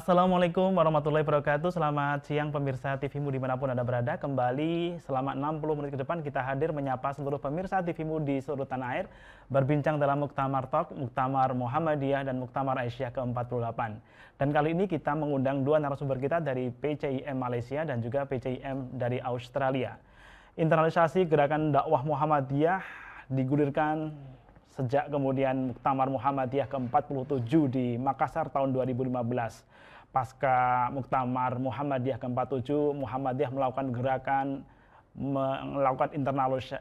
[0.00, 1.76] Assalamualaikum warahmatullahi wabarakatuh.
[1.76, 4.16] Selamat siang pemirsa TVmu di mana pun Anda berada.
[4.16, 8.96] Kembali selama 60 menit ke depan kita hadir menyapa seluruh pemirsa TVmu di seluruh tanah
[8.96, 9.06] air.
[9.52, 13.80] Berbincang dalam Muktamar Talk, Muktamar Muhammadiyah dan Muktamar Aisyah ke-48.
[14.40, 19.20] Dan kali ini kita mengundang dua narasumber kita dari PCIM Malaysia dan juga PCIM dari
[19.20, 20.00] Australia.
[20.56, 22.80] Internalisasi gerakan dakwah Muhammadiyah
[23.28, 24.16] digulirkan
[24.72, 29.68] sejak kemudian Muktamar Muhammadiyah ke-47 di Makassar tahun 2015
[30.10, 34.46] pasca Muktamar Muhammadiyah ke-47, Muhammadiyah melakukan gerakan
[35.10, 36.14] melakukan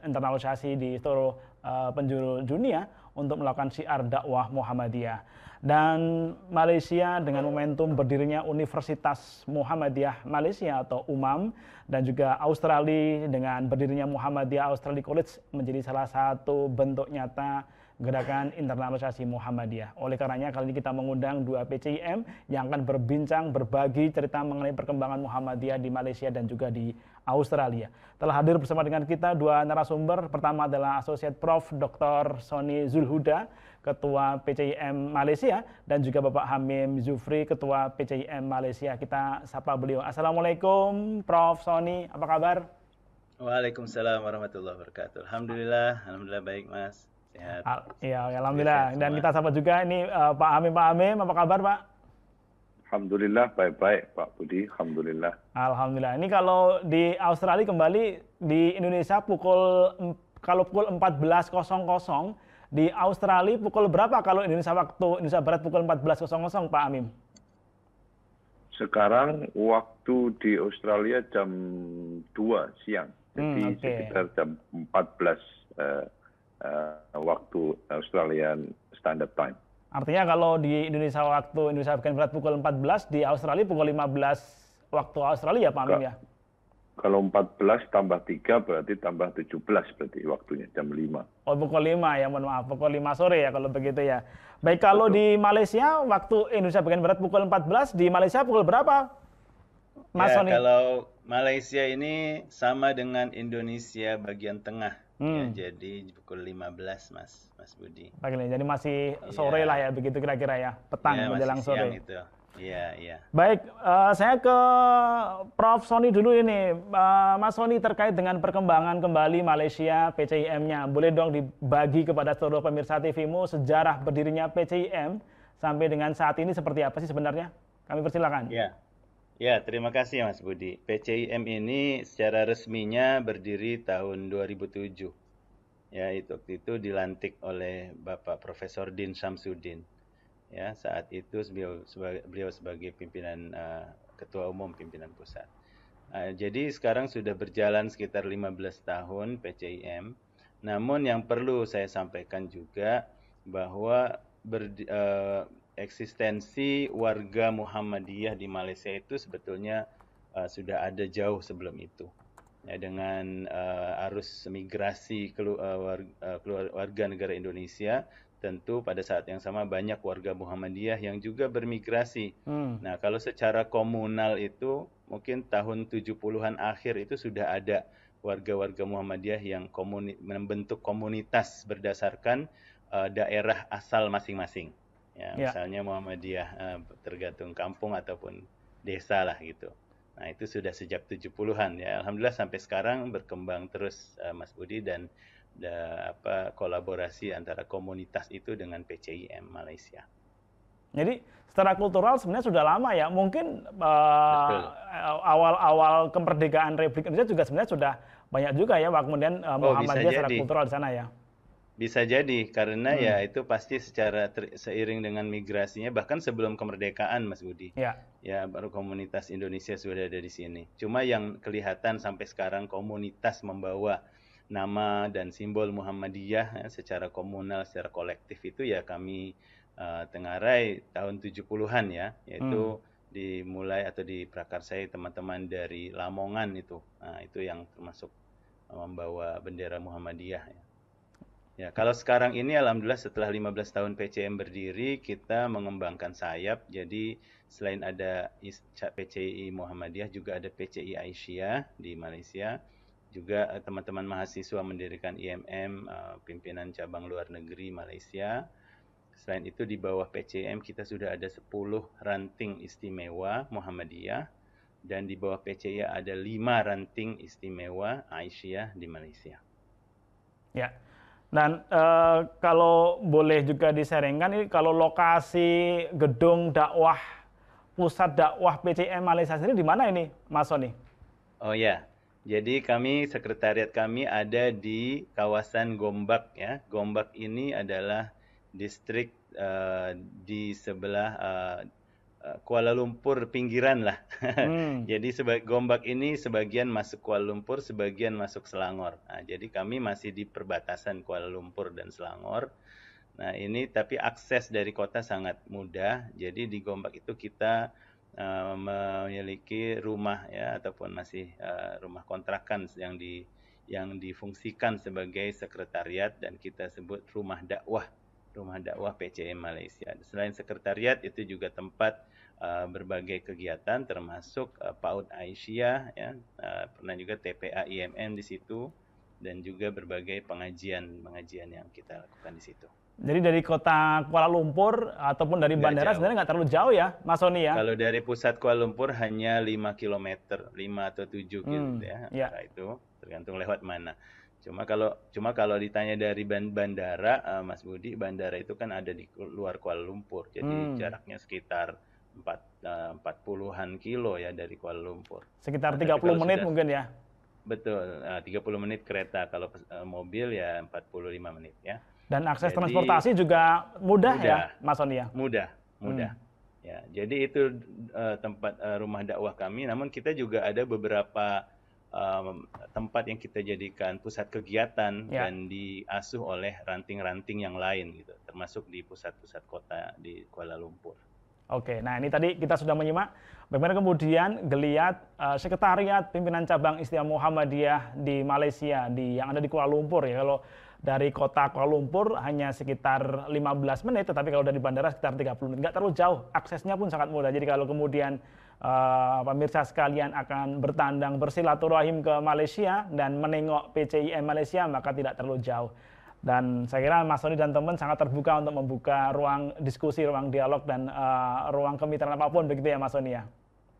[0.05, 1.33] internalisasi di seluruh
[1.66, 2.86] uh, penjuru dunia
[3.17, 5.25] untuk melakukan syiar dakwah Muhammadiyah.
[5.59, 11.52] Dan Malaysia dengan momentum berdirinya Universitas Muhammadiyah Malaysia atau UMAM
[11.91, 17.67] dan juga Australia dengan berdirinya Muhammadiyah Australia College menjadi salah satu bentuk nyata
[18.00, 19.92] Gerakan Internalisasi Muhammadiyah.
[20.00, 25.19] Oleh karenanya kali ini kita mengundang dua PCIM yang akan berbincang, berbagi cerita mengenai perkembangan
[25.19, 26.95] Muhammadiyah di Malaysia dan juga di
[27.27, 27.92] Australia.
[28.16, 30.31] Telah hadir bersama dengan kita dua narasumber.
[30.31, 31.75] Pertama adalah Asosiat Prof.
[31.75, 32.39] Dr.
[32.39, 33.52] Sony Zulhuda,
[33.83, 38.95] Ketua PCIM Malaysia, dan juga Bapak Hamim Zufri, Ketua PCIM Malaysia.
[38.95, 40.00] Kita sapa beliau.
[40.00, 41.67] Assalamualaikum Prof.
[41.67, 42.64] Sony, apa kabar?
[43.44, 45.27] Waalaikumsalam warahmatullahi wabarakatuh.
[45.27, 47.19] Alhamdulillah, alhamdulillah baik Mas.
[47.33, 47.61] Sehat.
[47.66, 48.97] Al ya, alhamdulillah.
[48.97, 51.80] Dan kita sapa juga ini uh, Pak Amim, Pak Amim, apa kabar Pak?
[52.89, 55.38] Alhamdulillah baik-baik Pak Budi, Alhamdulillah.
[55.53, 56.17] Alhamdulillah.
[56.17, 59.94] Ini kalau di Australia kembali di Indonesia pukul
[60.41, 66.83] kalau pukul 14.00 di Australia pukul berapa kalau Indonesia waktu Indonesia Barat pukul 14.00 Pak
[66.89, 67.14] Amim?
[68.73, 71.54] Sekarang waktu di Australia jam
[72.33, 73.14] 2 siang.
[73.37, 74.09] Jadi hmm, okay.
[74.09, 74.89] sekitar jam 14
[75.77, 76.09] uh,
[76.64, 79.55] uh, waktu Australian Standard Time.
[79.89, 85.19] Artinya kalau di Indonesia waktu Indonesia bagian barat pukul 14, di Australia pukul 15 waktu
[85.25, 86.14] Australia Pak Amin ya?
[86.99, 91.48] Kalau 14 tambah 3 berarti tambah 17 berarti waktunya jam 5.
[91.48, 94.21] Oh pukul 5 ya mohon maaf, pukul 5 sore ya kalau begitu ya.
[94.59, 95.15] Baik kalau Betul.
[95.15, 99.09] di Malaysia waktu Indonesia bagian barat pukul 14, di Malaysia pukul berapa?
[100.11, 100.52] Mas ya, Sony?
[100.52, 104.99] Kalau Malaysia ini sama dengan Indonesia bagian tengah.
[105.19, 105.52] Hmm.
[105.52, 108.07] Ya, jadi pukul 15 Mas, Mas Budi.
[108.23, 109.67] Pagi jadi masih sore ya.
[109.67, 111.99] lah ya begitu kira-kira ya, petang ya, menjelang sore.
[111.99, 112.15] Itu.
[112.59, 113.17] Iya, iya.
[113.31, 114.57] Baik, uh, saya ke
[115.55, 116.75] Prof Sony dulu ini.
[116.75, 120.87] Uh, Mas Sony terkait dengan perkembangan kembali Malaysia PCIM-nya.
[120.91, 125.23] Boleh dong dibagi kepada seluruh pemirsa TV-mu sejarah berdirinya PCIM
[125.59, 127.51] sampai dengan saat ini seperti apa sih sebenarnya?
[127.87, 128.51] Kami persilakan.
[128.51, 128.75] Iya.
[129.39, 130.83] Ya, terima kasih Mas Budi.
[130.83, 135.16] PCIM ini secara resminya berdiri tahun 2007.
[135.95, 139.80] Ya, itu waktu itu dilantik oleh Bapak Profesor Din Samsudin.
[140.51, 143.88] Ya, saat itu beliau sebagai, beliau sebagai pimpinan uh,
[144.19, 145.48] ketua umum pimpinan pusat.
[146.12, 150.19] Uh, jadi sekarang sudah berjalan sekitar 15 tahun PCIM.
[150.68, 153.07] Namun yang perlu saya sampaikan juga
[153.48, 155.48] bahwa ber, uh,
[155.80, 159.88] eksistensi warga Muhammadiyah di Malaysia itu sebetulnya
[160.36, 162.06] uh, sudah ada jauh sebelum itu.
[162.68, 168.04] Ya, dengan uh, arus migrasi kelu, uh, warga, uh, warga negara Indonesia,
[168.44, 172.36] tentu pada saat yang sama banyak warga Muhammadiyah yang juga bermigrasi.
[172.44, 172.84] Hmm.
[172.84, 177.88] Nah, kalau secara komunal itu mungkin tahun 70-an akhir itu sudah ada
[178.19, 182.51] warga-warga Muhammadiyah yang komuni membentuk komunitas berdasarkan
[182.92, 184.75] uh, daerah asal masing-masing
[185.19, 185.51] ya, ya.
[185.51, 188.39] misalnya Muhammadiyah uh, tergantung kampung ataupun
[188.88, 189.68] desa lah gitu.
[190.19, 192.04] Nah, itu sudah sejak 70-an ya.
[192.04, 195.12] Alhamdulillah sampai sekarang berkembang terus uh, Mas Budi dan
[195.56, 200.04] da, apa kolaborasi antara komunitas itu dengan PCIM Malaysia.
[200.95, 203.07] Jadi secara kultural sebenarnya sudah lama ya.
[203.12, 204.62] Mungkin uh,
[205.24, 207.94] awal-awal kemerdekaan Republik Indonesia juga sebenarnya sudah
[208.30, 211.06] banyak juga ya kemudian uh, Muhammadiyah oh, secara kultural di sana ya.
[211.80, 213.24] Bisa jadi karena ya hmm.
[213.24, 217.72] ya itu pasti secara ter, seiring dengan migrasinya bahkan sebelum kemerdekaan Mas Budi.
[217.80, 218.04] Ya.
[218.20, 220.68] Ya baru komunitas Indonesia sudah ada di sini.
[220.76, 224.04] Cuma yang kelihatan sampai sekarang komunitas membawa
[224.52, 229.32] nama dan simbol Muhammadiyah ya, secara komunal, secara kolektif itu ya kami
[229.80, 232.84] uh, Tengarai tahun 70-an ya, yaitu hmm.
[233.16, 236.84] dimulai atau diprakarsai teman-teman dari Lamongan itu.
[237.00, 238.12] Nah, itu yang termasuk
[238.68, 240.62] membawa bendera Muhammadiyah ya.
[241.60, 246.64] Ya, kalau sekarang ini alhamdulillah setelah 15 tahun PCM berdiri, kita mengembangkan sayap.
[246.72, 247.20] Jadi
[247.52, 248.32] selain ada
[248.80, 252.64] PCI Muhammadiyah juga ada PCI Aisyah di Malaysia.
[253.12, 258.48] Juga eh, teman-teman mahasiswa mendirikan IMM eh, pimpinan cabang luar negeri Malaysia.
[259.20, 261.44] Selain itu di bawah PCM kita sudah ada 10
[262.08, 264.32] ranting istimewa Muhammadiyah
[264.88, 269.36] dan di bawah PCI ada 5 ranting istimewa Aisyah di Malaysia.
[270.56, 270.72] Ya.
[271.30, 276.98] Dan uh, kalau boleh juga disaringkan ini kalau lokasi gedung dakwah
[277.78, 280.74] pusat dakwah PCM Malaysia sendiri di mana ini, Mas Soni?
[281.40, 281.86] Oh ya,
[282.28, 286.60] jadi kami sekretariat kami ada di kawasan Gombak ya.
[286.68, 288.12] Gombak ini adalah
[288.52, 289.96] distrik uh,
[290.28, 291.60] di sebelah uh,
[292.44, 293.98] Kuala Lumpur pinggiran lah.
[294.50, 294.83] Hmm.
[294.83, 299.00] jadi sebagai Gombak ini sebagian masuk Kuala Lumpur, sebagian masuk Selangor.
[299.07, 302.51] Nah, jadi kami masih di perbatasan Kuala Lumpur dan Selangor.
[303.19, 306.12] Nah, ini tapi akses dari kota sangat mudah.
[306.16, 307.71] Jadi di Gombak itu kita
[308.19, 313.24] uh, memiliki rumah ya ataupun masih uh, rumah kontrakan yang di
[313.69, 317.86] yang difungsikan sebagai sekretariat dan kita sebut rumah dakwah
[318.39, 319.91] rumah dakwah PCM Malaysia.
[320.07, 322.00] Selain sekretariat itu juga tempat
[322.39, 328.71] uh, berbagai kegiatan termasuk uh, PAUD Aisyah ya uh, pernah juga TPA IMM di situ
[329.19, 332.68] dan juga berbagai pengajian pengajian yang kita lakukan di situ.
[333.00, 337.47] Jadi dari kota Kuala Lumpur ataupun dari bandara sebenarnya nggak terlalu jauh ya, Mas Sony
[337.47, 337.56] ya?
[337.56, 340.07] Kalau dari pusat Kuala Lumpur hanya 5 km,
[340.51, 342.00] 5 atau 7 hmm, gitu ya.
[342.12, 342.27] ya.
[342.44, 343.95] itu tergantung lewat mana.
[344.39, 349.03] Cuma kalau cuma kalau ditanya dari bandara, uh, Mas Budi, bandara itu kan ada di
[349.19, 350.80] luar Kuala Lumpur, jadi hmm.
[350.80, 351.75] jaraknya sekitar
[352.19, 355.24] empat eh, empat puluhan kilo ya dari Kuala Lumpur.
[355.39, 356.83] Sekitar nah, 30 menit sudah, mungkin ya?
[357.47, 359.31] Betul, eh, tiga puluh menit kereta.
[359.31, 361.80] Kalau uh, mobil ya 45 menit ya.
[362.09, 365.06] Dan akses jadi, transportasi juga mudah, ya, mudah ya, Mas Sony ya?
[365.13, 365.47] Mudah,
[365.77, 366.12] mudah.
[366.18, 366.27] Hmm.
[366.59, 367.41] Ya, jadi itu
[367.95, 369.69] uh, tempat uh, rumah dakwah kami.
[369.69, 371.45] Namun kita juga ada beberapa
[371.94, 375.25] um, tempat yang kita jadikan pusat kegiatan ya.
[375.25, 380.97] dan diasuh oleh ranting-ranting yang lain gitu, termasuk di pusat-pusat kota di Kuala Lumpur.
[381.50, 383.09] Oke, nah ini tadi kita sudah menyimak
[383.50, 389.50] bagaimana kemudian geliat uh, sekretariat pimpinan cabang Istimewa Muhammadiyah di Malaysia di yang ada di
[389.50, 390.21] Kuala Lumpur ya.
[390.21, 390.45] Kalau
[390.77, 393.33] dari kota Kuala Lumpur hanya sekitar 15
[393.89, 395.59] menit, tetapi kalau dari bandara sekitar 30 menit.
[395.65, 397.33] Nggak terlalu jauh, aksesnya pun sangat mudah.
[397.33, 398.21] Jadi kalau kemudian
[398.64, 405.40] uh, pemirsa sekalian akan bertandang bersilaturahim ke Malaysia dan menengok PCIM Malaysia, maka tidak terlalu
[405.44, 405.72] jauh.
[406.20, 410.68] Dan saya kira Mas Sony dan teman sangat terbuka untuk membuka ruang diskusi, ruang dialog,
[410.68, 413.24] dan uh, ruang kemitraan apa pun begitu ya Mas Sony ya?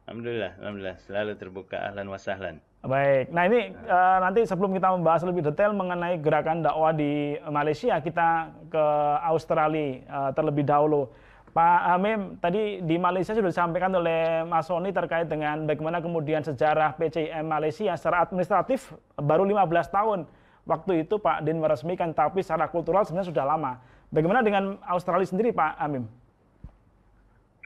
[0.08, 0.98] Alhamdulillah, Alhamdulillah.
[1.04, 2.64] Selalu terbuka, ahlan wa sahlan.
[2.80, 8.00] Baik, nah ini uh, nanti sebelum kita membahas lebih detail mengenai gerakan dakwah di Malaysia,
[8.00, 8.86] kita ke
[9.28, 11.12] Australia uh, terlebih dahulu.
[11.50, 16.94] Pak Amim, tadi di Malaysia sudah disampaikan oleh Mas Sony terkait dengan bagaimana kemudian sejarah
[16.94, 20.20] PCIM Malaysia secara administratif baru 15 tahun
[20.70, 23.82] waktu itu Pak Din meresmikan, tapi secara kultural sebenarnya sudah lama.
[24.14, 26.06] Bagaimana dengan Australia sendiri Pak Amim?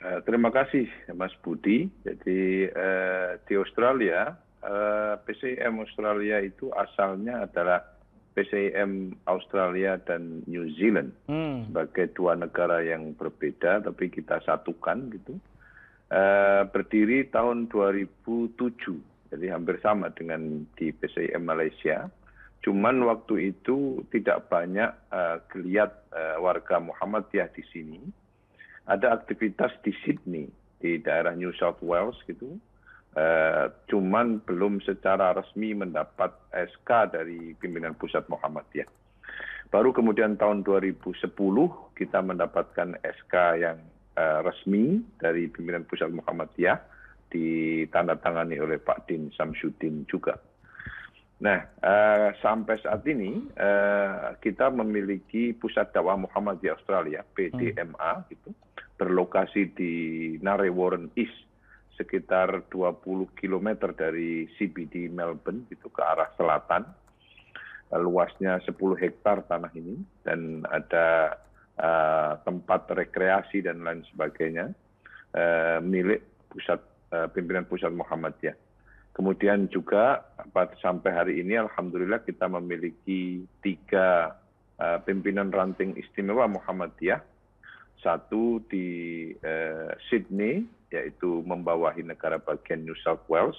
[0.03, 1.91] Uh, terima kasih Mas Budi.
[2.07, 7.92] Jadi uh, di Australia, eh, PCM Australia itu asalnya adalah
[8.33, 11.69] PCM Australia dan New Zealand hmm.
[11.69, 15.37] sebagai dua negara yang berbeda, tapi kita satukan gitu.
[16.13, 18.53] Uh, berdiri tahun 2007,
[19.33, 22.05] jadi hampir sama dengan di PCM Malaysia
[22.63, 27.99] cuman waktu itu tidak banyak uh, geliat uh, warga Muhammadiyah di sini.
[28.87, 30.47] Ada aktivitas di Sydney,
[30.79, 32.55] di daerah New South Wales gitu.
[33.13, 38.89] Uh, cuman belum secara resmi mendapat SK dari pimpinan pusat Muhammadiyah.
[39.69, 41.13] Baru kemudian tahun 2010
[41.93, 43.77] kita mendapatkan SK yang
[44.17, 46.77] uh, resmi dari pimpinan pusat Muhammadiyah
[47.29, 50.37] ditandatangani oleh Pak Din Samsudin juga.
[51.41, 58.25] Nah, uh, sampai saat ini uh, kita memiliki pusat dakwah Muhammad di Australia, PDMA, hmm.
[58.31, 58.49] gitu,
[58.95, 59.93] berlokasi di
[60.39, 61.35] Narre Warren East,
[61.95, 66.85] sekitar 20 km dari CBD Melbourne, gitu ke arah selatan.
[67.93, 71.37] Uh, luasnya 10 hektar tanah ini dan ada
[71.77, 74.73] uh, tempat rekreasi dan lain sebagainya
[75.37, 76.81] uh, milik pusat
[77.13, 78.57] uh, pimpinan pusat Muhammadiyah
[79.13, 80.25] kemudian juga
[80.81, 84.33] sampai hari ini alhamdulillah kita memiliki tiga
[84.81, 87.21] uh, pimpinan ranting istimewa Muhammadiyah.
[88.01, 93.57] Satu di uh, Sydney, yaitu membawahi negara bagian New South Wales.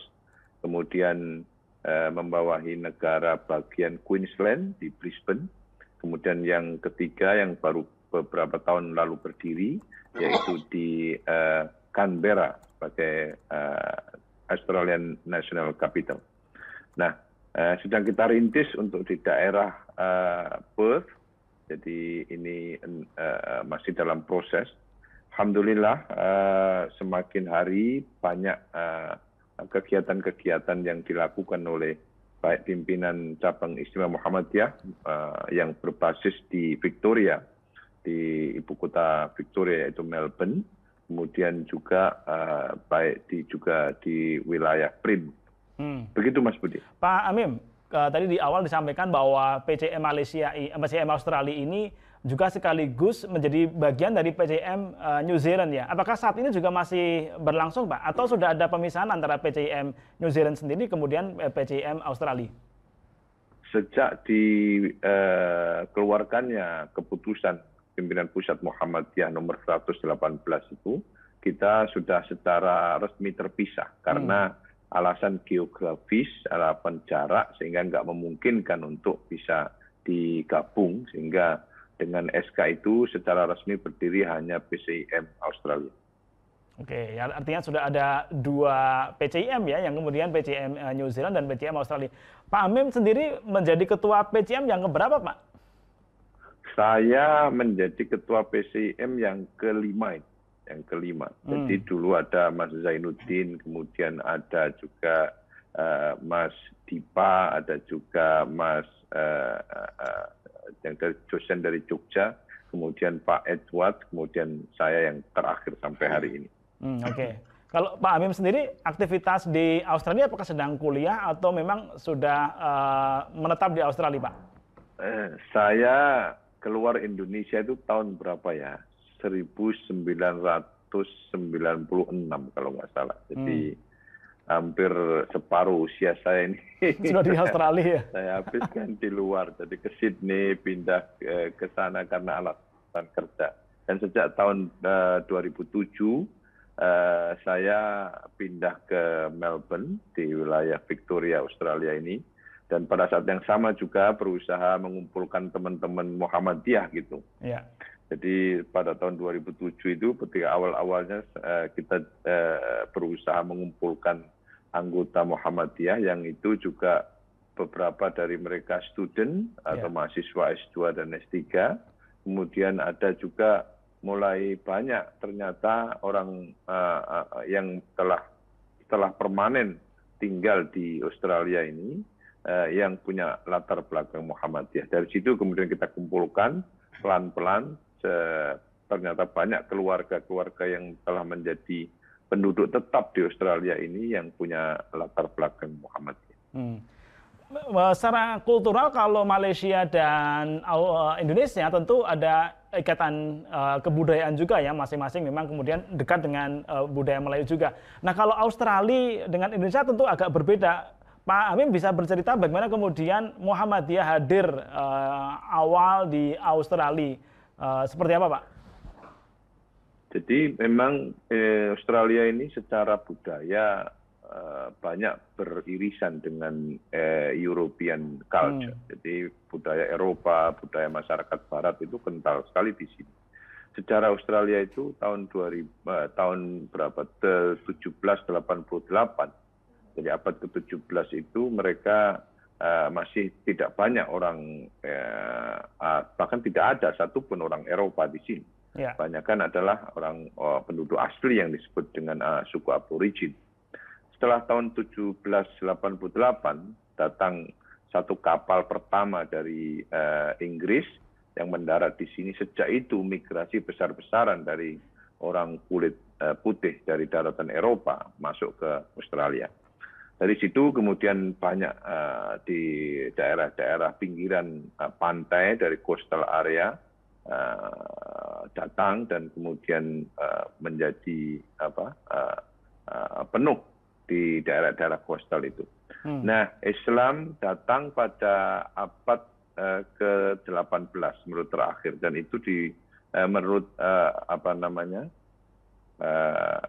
[0.62, 1.42] Kemudian
[1.82, 5.50] uh, membawahi negara bagian Queensland di Brisbane.
[5.98, 7.82] Kemudian yang ketiga yang baru
[8.14, 9.70] beberapa tahun lalu berdiri,
[10.14, 13.98] yaitu di uh, Canberra sebagai uh,
[14.52, 16.20] Australian National Capital.
[17.00, 17.12] Nah,
[17.54, 21.10] eh, sedang kita rintis untuk di daerah eh, Perth
[21.64, 24.68] Jadi ini uh, masih dalam proses.
[25.34, 28.54] Alhamdulillah uh, semakin hari banyak
[29.66, 31.98] kegiatan-kegiatan uh, yang dilakukan oleh
[32.38, 34.70] baik pimpinan cabang istimewa Muhammadiyah
[35.02, 37.42] uh, yang berbasis di Victoria,
[38.06, 40.62] di ibu kota Victoria yaitu Melbourne,
[41.10, 45.34] kemudian juga uh, baik di juga di wilayah Prim.
[45.82, 46.06] Hmm.
[46.14, 46.78] Begitu Mas Budi.
[47.02, 47.58] Pak Amim,
[47.90, 51.90] uh, tadi di awal disampaikan bahwa PCM Malaysia, PCM Australia ini
[52.24, 55.84] juga sekaligus menjadi bagian dari PCM uh, New Zealand ya.
[55.92, 58.00] Apakah saat ini juga masih berlangsung Pak?
[58.00, 59.92] Atau sudah ada pemisahan antara PCM
[60.24, 62.48] New Zealand sendiri kemudian PCM Australia?
[63.68, 67.60] Sejak dikeluarkannya uh, keputusan
[67.92, 70.00] pimpinan pusat Muhammadiyah nomor 118
[70.72, 71.04] itu,
[71.44, 74.64] kita sudah secara resmi terpisah karena hmm
[74.94, 79.74] alasan geografis, alasan jarak sehingga nggak memungkinkan untuk bisa
[80.06, 81.66] digabung sehingga
[82.00, 85.92] dengan SK itu secara resmi berdiri hanya PCIM Australia.
[86.74, 91.46] Oke, ya artinya sudah ada dua PCIM ya, yang kemudian PCIM eh, New Zealand dan
[91.46, 92.10] PCIM Australia.
[92.50, 95.38] Pak Amim sendiri menjadi ketua PCIM yang keberapa, Pak?
[96.74, 100.18] Saya menjadi ketua PCIM yang kelima
[100.68, 101.28] yang kelima.
[101.44, 101.64] Hmm.
[101.64, 105.32] Jadi dulu ada Mas Zainuddin, kemudian ada juga
[105.76, 106.52] uh, Mas
[106.88, 110.26] Dipa, ada juga Mas uh, uh,
[110.84, 112.36] yang dari dosen dari Jogja,
[112.74, 116.48] kemudian Pak Edward, kemudian saya yang terakhir sampai hari ini.
[116.82, 117.14] Hmm, Oke.
[117.14, 117.32] Okay.
[117.74, 123.74] Kalau Pak Amim sendiri aktivitas di Australia apakah sedang kuliah atau memang sudah uh, menetap
[123.74, 124.34] di Australia, Pak?
[125.02, 125.96] Eh, saya
[126.62, 128.78] keluar Indonesia itu tahun berapa ya?
[129.18, 130.94] 1996
[132.54, 133.18] kalau nggak salah.
[133.26, 133.83] Jadi hmm.
[134.44, 134.92] Hampir
[135.32, 136.60] separuh usia saya ini.
[137.08, 138.02] Sudah di Australia ya?
[138.12, 139.56] saya habiskan di luar.
[139.56, 141.16] Jadi ke Sydney, pindah
[141.56, 143.56] ke sana karena alasan kerja.
[143.84, 146.24] Dan sejak tahun uh, 2007, uh,
[147.44, 152.20] saya pindah ke Melbourne di wilayah Victoria, Australia ini.
[152.64, 157.20] Dan pada saat yang sama juga berusaha mengumpulkan teman-teman Muhammadiyah gitu.
[157.44, 157.68] Ya
[158.12, 164.22] jadi pada tahun 2007 itu ketika awal-awalnya uh, kita uh, berusaha mengumpulkan
[164.74, 167.06] anggota Muhammadiyah yang itu juga
[167.54, 169.94] beberapa dari mereka student atau yeah.
[169.94, 171.38] mahasiswa S2 dan S3.
[172.26, 173.70] Kemudian ada juga
[174.02, 178.20] mulai banyak ternyata orang uh, uh, yang telah
[178.90, 179.80] telah permanen
[180.18, 182.02] tinggal di Australia ini
[182.44, 184.90] uh, yang punya latar belakang Muhammadiyah.
[184.90, 186.60] Dari situ kemudian kita kumpulkan
[187.00, 187.80] pelan-pelan
[188.84, 191.88] ternyata banyak keluarga-keluarga yang telah menjadi
[192.28, 196.40] penduduk tetap di Australia ini yang punya latar belakang Muhammadiyah.
[196.54, 196.78] Hmm.
[197.94, 205.22] Secara kultural kalau Malaysia dan uh, Indonesia tentu ada ikatan uh, kebudayaan juga ya masing-masing
[205.22, 207.78] memang kemudian dekat dengan uh, budaya Melayu juga.
[208.02, 210.90] Nah kalau Australia dengan Indonesia tentu agak berbeda.
[211.24, 217.16] Pak Amin bisa bercerita bagaimana kemudian Muhammadiyah hadir uh, awal di Australia
[217.54, 218.42] Uh, seperti apa, Pak?
[220.14, 223.82] Jadi memang eh, Australia ini secara budaya
[224.22, 228.78] eh, banyak beririsan dengan eh, European culture.
[228.78, 228.86] Hmm.
[228.94, 233.10] Jadi budaya Eropa, budaya masyarakat Barat itu kental sekali di sini.
[233.74, 237.10] Secara Australia itu tahun 2000 eh, tahun berapa?
[237.66, 239.34] 1788.
[239.98, 242.18] Jadi abad ke-17 itu mereka
[242.58, 248.53] uh, masih tidak banyak orang, uh, bahkan tidak ada satupun orang Eropa di sini.
[248.74, 248.98] Yeah.
[248.98, 253.30] Banyak kan adalah orang uh, penduduk asli yang disebut dengan uh, suku aborigin.
[254.18, 255.62] Setelah tahun 1788
[256.98, 257.54] datang
[257.94, 260.86] satu kapal pertama dari uh, Inggris
[261.38, 262.34] yang mendarat di sini.
[262.34, 264.74] Sejak itu migrasi besar-besaran dari
[265.22, 269.46] orang kulit uh, putih dari daratan Eropa masuk ke Australia.
[270.14, 272.62] Dari situ kemudian banyak uh, di
[273.14, 276.74] daerah-daerah pinggiran uh, pantai dari coastal area
[277.26, 278.03] uh,
[278.54, 282.38] datang dan kemudian uh, menjadi apa uh,
[282.90, 283.58] uh, penuh
[284.06, 285.66] di daerah-daerah coastal itu.
[286.04, 286.22] Hmm.
[286.22, 289.20] Nah, Islam datang pada abad
[289.58, 292.58] uh, ke-18 menurut terakhir dan itu di
[293.16, 295.08] uh, menurut uh, apa namanya
[295.98, 296.62] uh,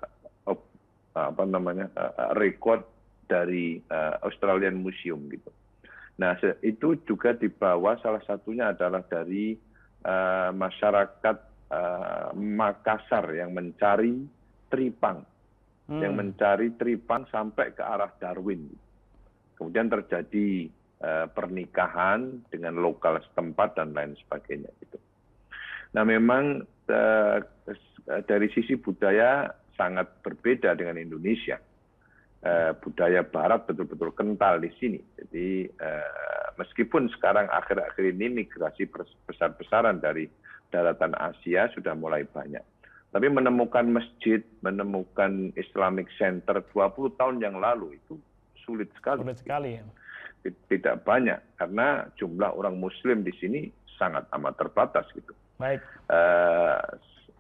[1.16, 2.84] apa namanya uh, rekod
[3.26, 5.48] dari uh, Australian Museum gitu.
[6.20, 9.56] Nah itu juga dibawa salah satunya adalah dari
[10.04, 14.26] uh, masyarakat uh, Makassar yang mencari
[14.70, 15.24] tripang,
[15.90, 16.02] hmm.
[16.02, 18.70] yang mencari tripang sampai ke arah Darwin.
[19.56, 20.68] Kemudian terjadi
[21.00, 25.00] uh, pernikahan dengan lokal setempat dan lain sebagainya gitu.
[25.96, 26.60] Nah memang
[26.92, 27.40] uh,
[28.28, 29.48] dari sisi budaya
[29.80, 31.60] sangat berbeda dengan Indonesia.
[32.46, 35.02] Uh, budaya Barat betul-betul kental di sini.
[35.18, 38.86] Jadi uh, meskipun sekarang akhir-akhir ini migrasi
[39.26, 40.30] besar-besaran dari
[40.76, 42.62] daratan Asia sudah mulai banyak.
[43.16, 48.20] Tapi menemukan masjid, menemukan Islamic Center 20 tahun yang lalu itu
[48.68, 49.24] sulit sekali.
[49.24, 49.88] Sulit sekali ya.
[50.44, 55.32] Tidak banyak karena jumlah orang Muslim di sini sangat amat terbatas gitu.
[55.56, 55.80] Baik.
[56.12, 56.84] Uh,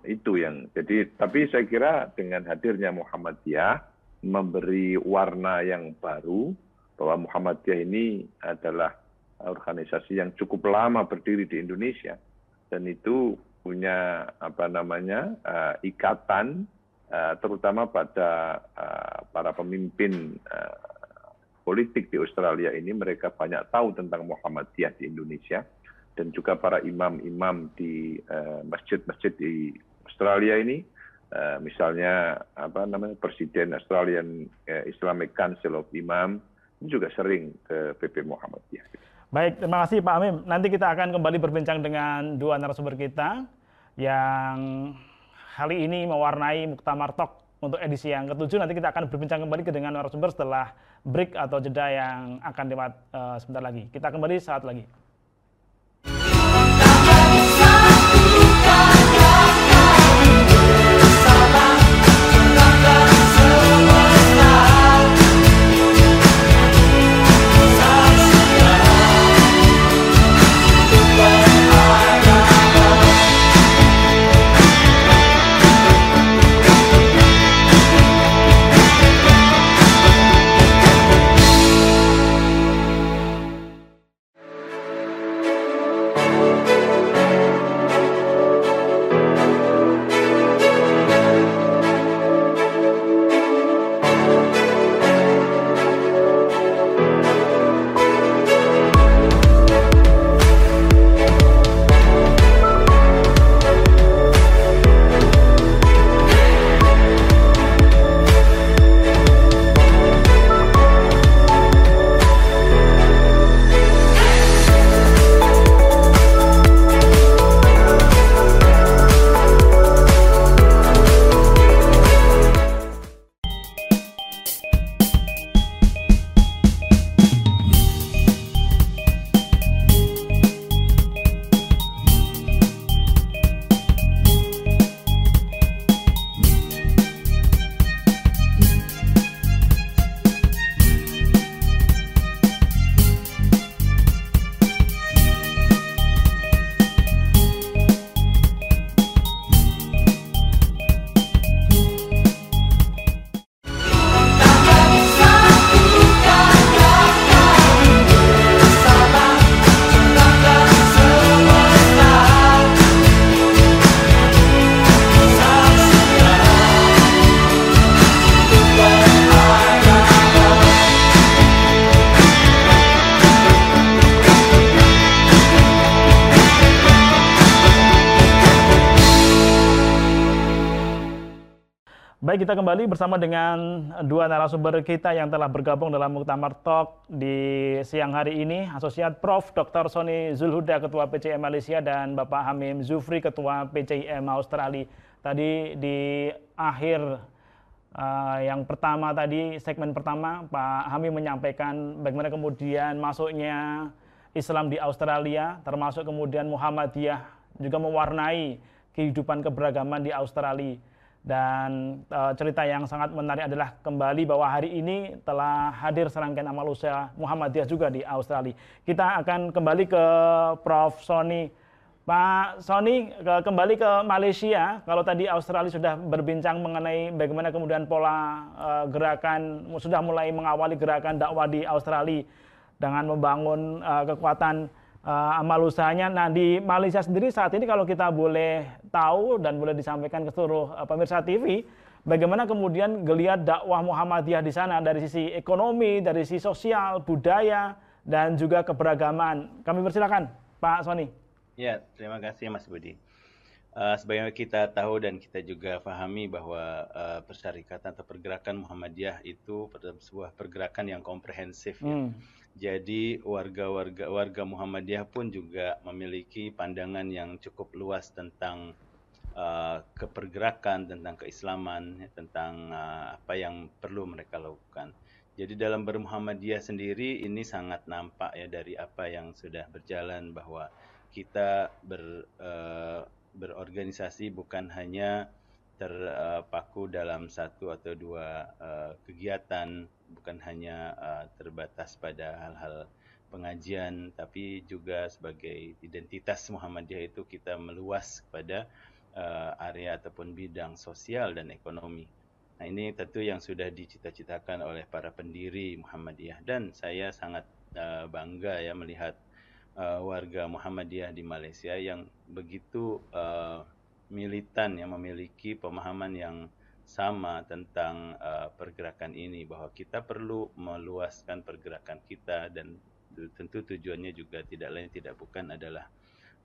[0.08, 3.84] itu yang jadi tapi saya kira dengan hadirnya Muhammadiyah
[4.24, 6.56] memberi warna yang baru
[6.96, 8.96] bahwa Muhammadiyah ini adalah
[9.44, 12.16] organisasi yang cukup lama berdiri di Indonesia
[12.70, 16.70] dan itu punya apa namanya uh, ikatan
[17.10, 20.38] uh, terutama pada uh, para pemimpin
[21.66, 25.66] politik di Australia ini mereka banyak tahu tentang Muhammadiyah di Indonesia
[26.14, 28.16] dan juga para imam-imam di
[28.70, 29.74] masjid-masjid di
[30.08, 30.80] Australia ini,
[31.60, 34.48] misalnya apa namanya Presiden Australian
[34.88, 36.40] Islamic Council of Imam
[36.80, 38.86] ini juga sering ke PP Muhammadiyah.
[39.36, 40.36] Baik, terima kasih Pak Amim.
[40.48, 43.44] Nanti kita akan kembali berbincang dengan dua narasumber kita
[44.00, 44.56] yang
[45.60, 48.64] kali ini mewarnai Muktamar Talk untuk edisi yang ketujuh.
[48.64, 50.72] Nanti kita akan berbincang kembali dengan narasumber setelah
[51.04, 53.92] break atau jeda yang akan lewat uh, sebentar lagi.
[53.92, 54.88] Kita kembali saat lagi.
[182.36, 187.80] Baik, kita kembali bersama dengan dua narasumber kita yang telah bergabung dalam Muktamar Talk di
[187.88, 188.68] siang hari ini.
[188.76, 189.56] Asosiat Prof.
[189.56, 189.88] Dr.
[189.88, 194.84] Sony Zulhuda, Ketua PCM Malaysia, dan Bapak Hamim Zufri, Ketua PCIM Australia.
[195.24, 196.28] Tadi di
[196.60, 197.24] akhir
[197.96, 203.88] uh, yang pertama tadi, segmen pertama, Pak Hamim menyampaikan bagaimana kemudian masuknya
[204.36, 207.24] Islam di Australia, termasuk kemudian Muhammadiyah
[207.64, 208.60] juga mewarnai
[208.92, 210.76] kehidupan keberagaman di Australia.
[211.26, 216.70] Dan e, cerita yang sangat menarik adalah kembali bahwa hari ini telah hadir serangkaian amal
[216.70, 218.54] usaha Muhammadiyah juga di Australia.
[218.86, 220.06] Kita akan kembali ke
[220.62, 221.02] Prof.
[221.02, 221.50] Sony.
[222.06, 224.86] Pak Sony, ke, kembali ke Malaysia.
[224.86, 231.18] Kalau tadi Australia sudah berbincang mengenai bagaimana kemudian pola e, gerakan, sudah mulai mengawali gerakan
[231.18, 232.22] dakwah di Australia
[232.78, 234.70] dengan membangun e, kekuatan
[235.06, 236.10] uh, amal usahanya.
[236.10, 240.74] Nah di Malaysia sendiri saat ini kalau kita boleh tahu dan boleh disampaikan ke seluruh
[240.74, 241.64] uh, pemirsa TV,
[242.04, 248.36] bagaimana kemudian geliat dakwah Muhammadiyah di sana dari sisi ekonomi, dari sisi sosial, budaya, dan
[248.36, 249.62] juga keberagaman.
[249.62, 251.08] Kami persilakan Pak Sony.
[251.56, 253.00] Ya, terima kasih Mas Budi.
[253.76, 259.68] Uh, sebagaimana kita tahu dan kita juga pahami bahwa uh, persyarikatan atau pergerakan Muhammadiyah itu
[260.00, 261.92] sebuah pergerakan yang komprehensif ya.
[261.92, 262.08] hmm.
[262.08, 268.72] ya Jadi warga-warga warga Muhammadiyah pun juga memiliki pandangan yang cukup luas tentang
[269.36, 274.96] uh, kepergerakan, tentang keislaman, tentang uh, apa yang perlu mereka lakukan.
[275.36, 280.72] Jadi dalam bermuhammadiyah sendiri ini sangat nampak ya dari apa yang sudah berjalan bahwa
[281.12, 283.04] kita ber, uh,
[283.36, 285.28] berorganisasi bukan hanya
[285.76, 292.86] terpaku dalam satu atau dua uh, kegiatan, bukan hanya uh, terbatas pada hal-hal
[293.34, 298.70] pengajian, tapi juga sebagai identitas Muhammadiyah itu kita meluas kepada
[299.18, 302.06] uh, area ataupun bidang sosial dan ekonomi.
[302.56, 307.44] Nah ini tentu yang sudah dicita-citakan oleh para pendiri Muhammadiyah dan saya sangat
[307.76, 309.20] uh, bangga ya melihat
[309.76, 313.68] uh, warga Muhammadiyah di Malaysia yang begitu uh,
[314.08, 316.36] militan yang memiliki pemahaman yang
[316.86, 322.78] sama tentang uh, pergerakan ini bahwa kita perlu meluaskan pergerakan kita dan
[323.34, 325.90] tentu tujuannya juga tidak lain tidak bukan adalah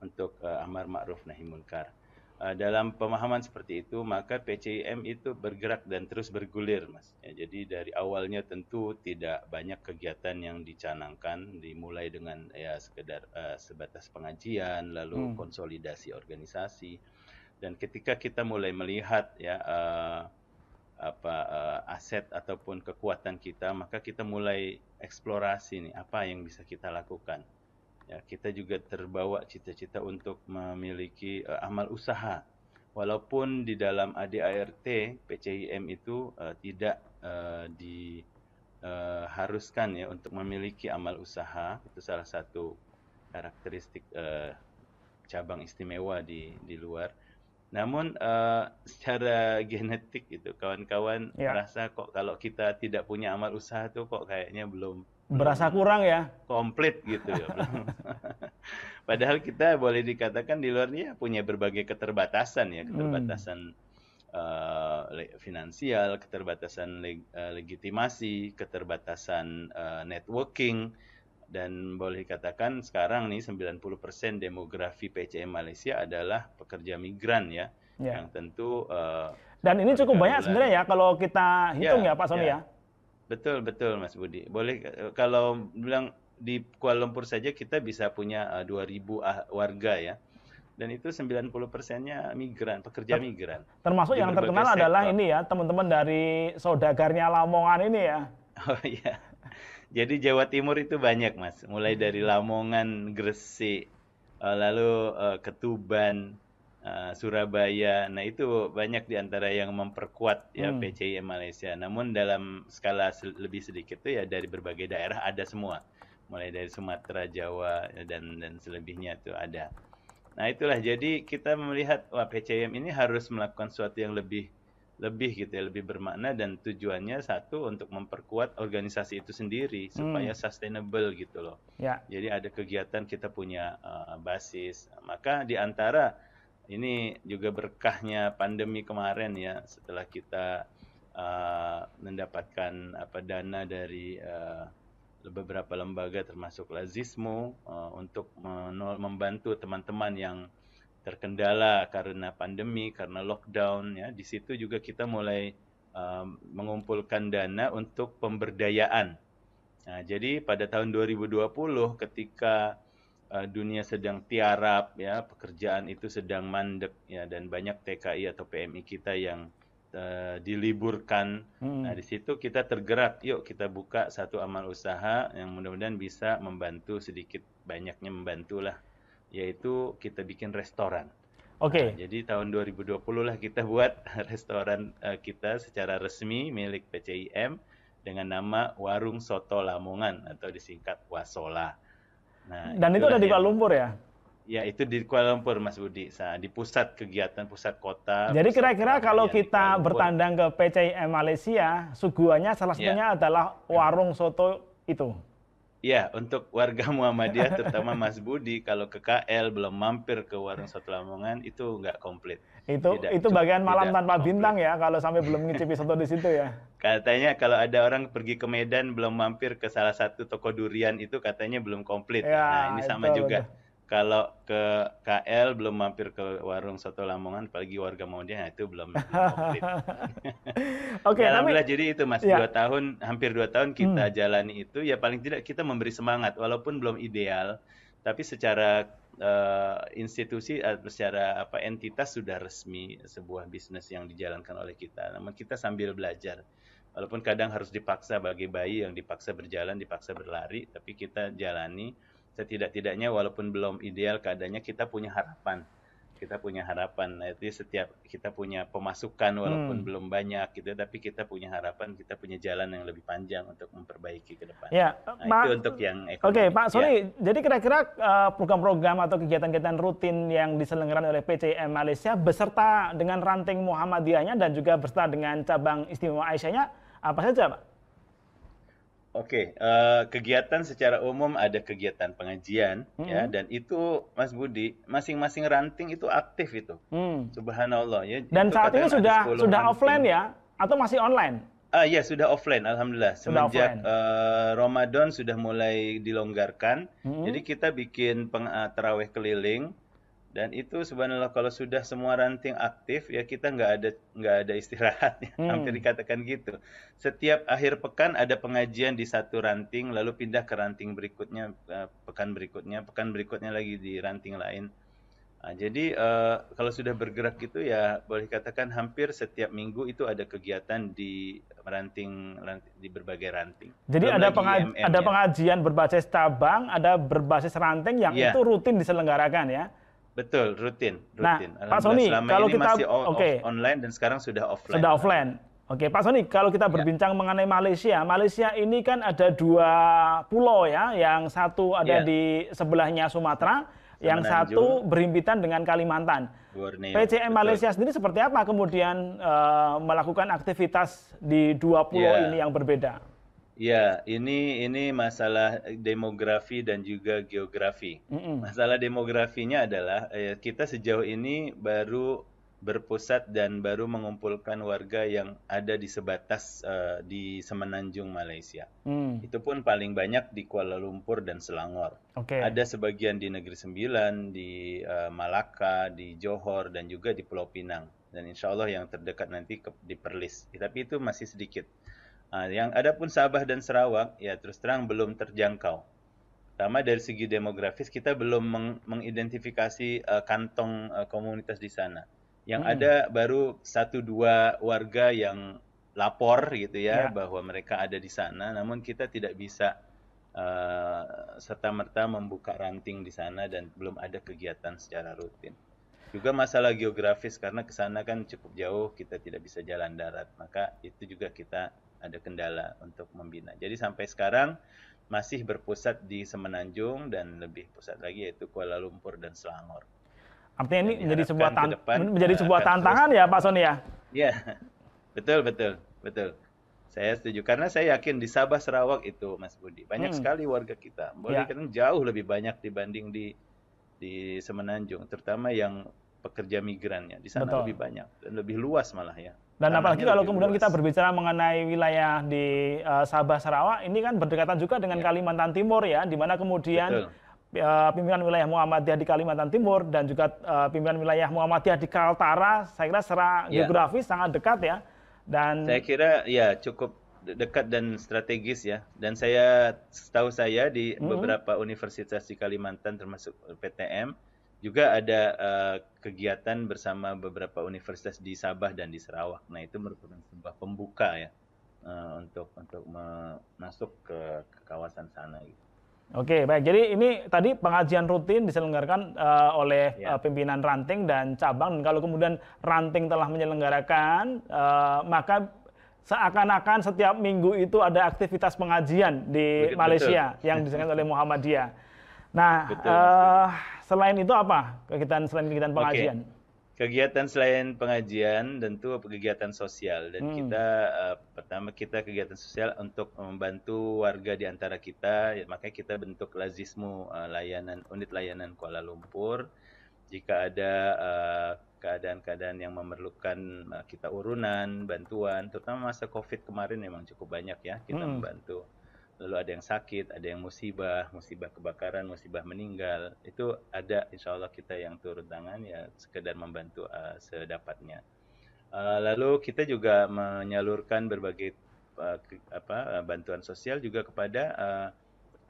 [0.00, 1.92] untuk uh, amar ma'ruf nahi munkar.
[2.40, 7.12] Uh, dalam pemahaman seperti itu maka PCIM itu bergerak dan terus bergulir Mas.
[7.20, 13.60] Ya, jadi dari awalnya tentu tidak banyak kegiatan yang dicanangkan dimulai dengan ya sekedar uh,
[13.60, 15.36] sebatas pengajian lalu hmm.
[15.36, 16.96] konsolidasi organisasi
[17.60, 20.24] dan ketika kita mulai melihat ya uh,
[21.00, 26.92] apa uh, aset ataupun kekuatan kita maka kita mulai eksplorasi nih apa yang bisa kita
[26.92, 27.44] lakukan.
[28.08, 32.42] Ya kita juga terbawa cita-cita untuk memiliki uh, amal usaha.
[32.90, 34.82] Walaupun di dalam ADART
[35.24, 37.70] PCIM itu uh, tidak uh,
[38.82, 41.78] diharuskan uh, ya untuk memiliki amal usaha.
[41.86, 42.74] Itu salah satu
[43.30, 44.52] karakteristik uh,
[45.30, 47.14] cabang istimewa di di luar
[47.70, 51.54] namun uh, secara genetik itu kawan-kawan ya.
[51.54, 56.02] merasa kok kalau kita tidak punya amal usaha tuh kok kayaknya belum berasa belum kurang
[56.02, 57.46] ya komplit gitu ya
[59.08, 64.34] padahal kita boleh dikatakan di luarnya punya berbagai keterbatasan ya keterbatasan hmm.
[64.34, 65.06] uh,
[65.38, 70.90] finansial keterbatasan leg, uh, legitimasi keterbatasan uh, networking
[71.50, 73.82] dan boleh dikatakan sekarang nih 90%
[74.38, 78.22] demografi PCM Malaysia adalah pekerja migran ya, ya.
[78.22, 82.26] yang tentu uh, dan ini cukup banyak sebenarnya ya kalau kita hitung ya, ya Pak
[82.32, 82.48] Sony ya.
[82.48, 82.58] ya.
[83.28, 84.48] Betul betul Mas Budi.
[84.48, 84.82] Boleh
[85.12, 90.14] kalau bilang di Kuala Lumpur saja kita bisa punya uh, 2000 warga ya.
[90.80, 93.68] Dan itu 90 persennya migran, pekerja migran.
[93.84, 94.80] Termasuk yang terkenal sektor.
[94.80, 98.20] adalah ini ya, teman-teman dari saudagarnya Lamongan ini ya.
[98.60, 99.16] Oh iya.
[99.90, 103.90] Jadi Jawa Timur itu banyak mas, mulai dari Lamongan, Gresik,
[104.38, 106.38] uh, lalu uh, Ketuban,
[106.86, 108.06] uh, Surabaya.
[108.06, 110.78] Nah itu banyak di antara yang memperkuat ya hmm.
[110.78, 111.74] PCI Malaysia.
[111.74, 115.82] Namun dalam skala lebih sedikit itu ya dari berbagai daerah ada semua,
[116.30, 119.74] mulai dari Sumatera, Jawa dan dan selebihnya itu ada.
[120.38, 124.46] Nah itulah jadi kita melihat wah PCM ini harus melakukan sesuatu yang lebih
[125.00, 129.96] lebih gitu ya lebih bermakna dan tujuannya satu untuk memperkuat organisasi itu sendiri hmm.
[129.96, 131.56] supaya sustainable gitu loh.
[131.80, 132.04] Ya.
[132.12, 134.92] Jadi ada kegiatan kita punya uh, basis.
[135.08, 136.12] Maka di antara
[136.68, 140.68] ini juga berkahnya pandemi kemarin ya setelah kita
[141.16, 144.68] uh, mendapatkan apa dana dari uh,
[145.32, 148.32] beberapa lembaga termasuk Lazismo uh, untuk
[149.00, 150.38] membantu teman-teman yang
[151.00, 154.08] terkendala karena pandemi, karena lockdown ya.
[154.12, 155.52] Di situ juga kita mulai
[155.96, 159.16] um, mengumpulkan dana untuk pemberdayaan.
[159.88, 161.50] Nah, jadi pada tahun 2020
[161.98, 162.76] ketika
[163.32, 168.82] uh, dunia sedang tiarap ya, pekerjaan itu sedang mandek ya dan banyak TKI atau PMI
[168.84, 169.48] kita yang
[169.96, 171.42] uh, diliburkan.
[171.64, 171.88] Hmm.
[171.88, 177.00] Nah, di situ kita tergerak, yuk kita buka satu amal usaha yang mudah-mudahan bisa membantu
[177.00, 178.76] sedikit banyaknya membantulah
[179.30, 181.06] yaitu kita bikin restoran.
[181.60, 181.76] Oke.
[181.76, 181.86] Okay.
[181.92, 187.60] Nah, jadi tahun 2020 lah kita buat restoran uh, kita secara resmi milik PCIM
[188.00, 191.76] dengan nama Warung Soto Lamongan atau disingkat Wasola.
[192.48, 193.92] Nah, Dan itu ada di Kuala Lumpur ya?
[194.48, 198.34] Ya, itu di Kuala Lumpur Mas Budi, di pusat kegiatan pusat kota.
[198.34, 202.90] Jadi kira-kira kalau kita bertandang ke PCIM Malaysia, suguhannya salah ya.
[202.90, 203.14] satunya ya.
[203.14, 205.14] adalah warung soto itu.
[205.80, 210.92] Ya, untuk warga Muhammadiyah terutama Mas Budi kalau ke KL belum mampir ke warung soto
[210.92, 212.44] Lamongan itu nggak komplit.
[212.68, 214.28] Itu tidak, itu bagian malam tanpa komplit.
[214.28, 216.52] bintang ya kalau sampai belum ngicipi soto di situ ya.
[216.84, 221.20] Katanya kalau ada orang pergi ke Medan belum mampir ke salah satu toko durian itu
[221.20, 222.24] katanya belum komplit.
[222.24, 223.44] Ya, nah, ini sama juga.
[223.44, 223.59] Betul.
[223.90, 228.94] Kalau ke KL belum mampir ke warung soto Lamongan, apalagi warga Maundian nah, itu belum
[228.94, 229.62] komplit.
[231.10, 232.38] Oke, ya, alhamdulillah tapi, jadi itu mas ya.
[232.38, 234.14] dua tahun, hampir dua tahun kita hmm.
[234.14, 237.58] jalani itu ya paling tidak kita memberi semangat walaupun belum ideal,
[238.06, 238.86] tapi secara
[239.18, 245.10] uh, institusi atau secara apa entitas sudah resmi sebuah bisnis yang dijalankan oleh kita.
[245.18, 246.46] Namun kita sambil belajar.
[246.94, 251.94] Walaupun kadang harus dipaksa bagi bayi yang dipaksa berjalan, dipaksa berlari, tapi kita jalani
[252.40, 255.68] setidak-tidaknya walaupun belum ideal keadaannya kita punya harapan
[256.20, 259.86] kita punya harapan nah, itu setiap kita punya pemasukan walaupun hmm.
[259.88, 264.36] belum banyak gitu tapi kita punya harapan kita punya jalan yang lebih panjang untuk memperbaiki
[264.36, 266.28] ke depan ya nah, Pak, itu untuk yang ekonomi.
[266.28, 267.00] Oke Pak Sony ya.
[267.24, 273.64] jadi kira-kira uh, program-program atau kegiatan-kegiatan rutin yang diselenggarakan oleh PCM Malaysia beserta dengan ranting
[273.64, 276.68] Muhammadiyahnya dan juga beserta dengan cabang istimewa Aisyahnya
[277.00, 277.69] apa saja Pak?
[279.10, 283.10] Oke, uh, kegiatan secara umum ada kegiatan pengajian mm -hmm.
[283.10, 286.78] ya dan itu Mas Budi masing-masing ranting itu aktif itu.
[286.94, 287.34] Mm.
[287.34, 288.22] Subhanallah ya.
[288.30, 289.72] Dan saat ini sudah sudah ranting.
[289.74, 290.30] offline ya
[290.62, 291.42] atau masih online?
[291.74, 293.18] Ah ya sudah offline alhamdulillah.
[293.18, 293.82] Semenjak offline.
[293.82, 296.86] Uh, Ramadan sudah mulai dilonggarkan.
[297.02, 297.24] Mm -hmm.
[297.26, 299.74] Jadi kita bikin peng, uh, terawih keliling
[300.30, 305.30] dan itu sebenarnya kalau sudah semua ranting aktif ya kita nggak ada nggak ada istirahatnya.
[305.40, 305.48] Hmm.
[305.48, 306.60] hampir dikatakan gitu.
[307.00, 312.36] Setiap akhir pekan ada pengajian di satu ranting lalu pindah ke ranting berikutnya uh, pekan
[312.36, 314.68] berikutnya pekan berikutnya lagi di ranting lain.
[315.40, 320.28] Nah, jadi uh, kalau sudah bergerak gitu ya boleh katakan hampir setiap minggu itu ada
[320.28, 323.72] kegiatan di ranting, ranting di berbagai ranting.
[323.88, 328.30] Jadi Belum ada pengaj ada pengajian berbasis cabang ada berbasis ranting yang yeah.
[328.30, 329.64] itu rutin diselenggarakan ya
[330.14, 331.50] Betul, rutin, rutin.
[331.54, 333.34] Nah, Pak Sony, kalau kita masih okay.
[333.46, 334.76] online dan sekarang sudah offline.
[334.82, 335.30] Sudah offline.
[335.70, 336.72] Oke, Pak Sony, kalau kita ya.
[336.74, 337.16] berbincang ya.
[337.16, 339.70] mengenai Malaysia, Malaysia ini kan ada dua
[340.26, 342.06] pulau ya, yang satu ada ya.
[342.06, 343.70] di sebelahnya Sumatera,
[344.02, 346.26] yang satu berhimpitan dengan Kalimantan.
[346.50, 347.38] Borneo, PCM betul.
[347.38, 352.26] Malaysia sendiri seperti apa kemudian uh, melakukan aktivitas di dua pulau ya.
[352.26, 353.09] ini yang berbeda?
[353.60, 358.00] Ya, ini ini masalah demografi dan juga geografi.
[358.08, 358.34] Mm -mm.
[358.48, 362.24] Masalah demografinya adalah eh, kita sejauh ini baru
[362.60, 368.68] berpusat dan baru mengumpulkan warga yang ada di sebatas uh, di Semenanjung Malaysia.
[368.84, 369.24] Mm.
[369.24, 371.96] Itu pun paling banyak di Kuala Lumpur dan Selangor.
[372.16, 372.44] Okay.
[372.44, 377.88] Ada sebagian di Negeri Sembilan, di uh, Malaka, di Johor dan juga di Pulau Pinang.
[378.12, 380.48] Dan insya Allah yang terdekat nanti ke, di Perlis.
[380.52, 381.64] Tapi itu masih sedikit.
[382.30, 385.82] Nah, yang ada pun Sabah dan Sarawak ya terus terang belum terjangkau.
[386.54, 392.06] Pertama dari segi demografis kita belum meng mengidentifikasi uh, kantong uh, komunitas di sana.
[392.46, 392.72] Yang hmm.
[392.76, 395.58] ada baru satu dua warga yang
[395.98, 399.74] lapor gitu ya, ya bahwa mereka ada di sana, namun kita tidak bisa
[400.38, 405.52] uh, serta merta membuka ranting di sana dan belum ada kegiatan secara rutin.
[406.14, 410.74] Juga masalah geografis karena ke sana kan cukup jauh, kita tidak bisa jalan darat, maka
[410.82, 413.52] itu juga kita ada kendala untuk membina.
[413.56, 414.56] Jadi sampai sekarang
[415.10, 419.82] masih berpusat di Semenanjung dan lebih pusat lagi yaitu Kuala Lumpur dan Selangor.
[420.60, 423.74] Artinya ini menjadi sebuah tan depan, menjadi sebuah tantangan terus, ya Pak Sony ya?
[424.12, 424.32] Iya,
[425.16, 425.72] betul betul
[426.04, 426.30] betul.
[426.90, 430.18] Saya setuju karena saya yakin di Sabah Sarawak itu Mas Budi banyak hmm.
[430.20, 431.14] sekali warga kita.
[431.16, 431.54] Boleh ya.
[431.70, 433.32] jauh lebih banyak dibanding di
[434.00, 435.86] di Semenanjung, terutama yang
[436.20, 437.58] pekerja migrannya di sana Betul.
[437.64, 439.32] lebih banyak dan lebih luas malah ya.
[439.60, 440.56] Dan apalagi kalau kemudian luas.
[440.56, 445.12] kita berbicara mengenai wilayah di uh, Sabah Sarawak, ini kan berdekatan juga dengan ya.
[445.12, 447.12] Kalimantan Timur ya, di mana kemudian
[447.60, 452.72] uh, pimpinan wilayah Muhammadiyah di Kalimantan Timur dan juga uh, pimpinan wilayah Muhammadiyah di Kaltara,
[452.72, 453.60] saya kira secara ya.
[453.60, 454.76] geografis sangat dekat ya.
[455.28, 456.96] Dan saya kira ya cukup
[457.28, 458.80] dekat dan strategis ya.
[458.96, 461.04] Dan saya setahu saya di hmm.
[461.04, 464.16] beberapa universitas di Kalimantan termasuk PTM
[464.60, 469.44] juga ada uh, kegiatan bersama beberapa universitas di Sabah dan di Sarawak.
[469.48, 471.30] Nah itu merupakan sebuah pembuka ya
[471.84, 472.84] uh, untuk untuk
[473.56, 475.40] masuk ke, ke kawasan sana.
[475.40, 475.64] Gitu.
[476.10, 476.66] Oke baik.
[476.66, 480.16] Jadi ini tadi pengajian rutin diselenggarakan uh, oleh ya.
[480.16, 481.78] uh, pimpinan ranting dan cabang.
[481.78, 482.34] Dan kalau kemudian
[482.66, 485.46] ranting telah menyelenggarakan, uh, maka
[486.02, 490.46] seakan-akan setiap minggu itu ada aktivitas pengajian di betul, Malaysia betul.
[490.50, 491.68] yang diselenggarakan oleh Muhammadiyah.
[492.30, 493.50] Nah, betul, uh,
[493.82, 496.18] selain itu apa kegiatan selain kegiatan pengajian?
[496.22, 496.38] Okay.
[496.80, 500.36] Kegiatan selain pengajian tentu kegiatan sosial dan hmm.
[500.40, 505.94] kita uh, pertama kita kegiatan sosial untuk membantu warga di antara kita, ya, makanya kita
[506.00, 509.52] bentuk lazismu uh, layanan unit layanan Kuala Lumpur.
[510.08, 511.52] Jika ada uh,
[511.84, 513.38] keadaan-keadaan yang memerlukan
[513.76, 518.24] uh, kita urunan, bantuan, terutama masa Covid kemarin memang cukup banyak ya kita hmm.
[518.24, 518.64] membantu
[519.20, 524.48] lalu ada yang sakit, ada yang musibah, musibah kebakaran, musibah meninggal, itu ada insya Allah
[524.48, 528.00] kita yang turun tangan ya sekedar membantu uh, sedapatnya.
[528.72, 531.52] Uh, lalu kita juga menyalurkan berbagai
[532.00, 534.88] uh, ke, apa uh, bantuan sosial juga kepada uh,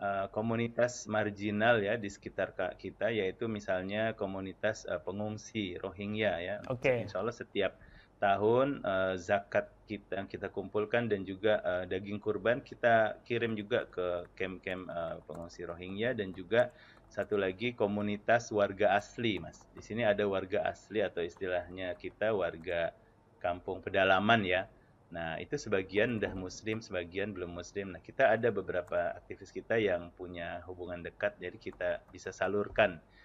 [0.03, 6.57] uh, komunitas marginal ya di sekitar kita yaitu misalnya komunitas uh, pengungsi Rohingya ya.
[6.67, 7.07] Okay.
[7.07, 7.77] Insya Allah setiap
[8.19, 13.91] tahun uh, zakat kita yang kita kumpulkan dan juga uh, daging kurban kita kirim juga
[13.91, 16.71] ke camp-camp uh, pengungsi Rohingya dan juga
[17.11, 19.67] satu lagi komunitas warga asli mas.
[19.75, 22.95] Di sini ada warga asli atau istilahnya kita warga
[23.43, 24.71] kampung pedalaman ya.
[25.11, 27.91] Nah itu sebagian udah muslim sebagian belum muslim.
[27.91, 33.20] Nah kita ada beberapa aktivis kita yang punya hubungan dekat jadi kita bisa salurkan Eh,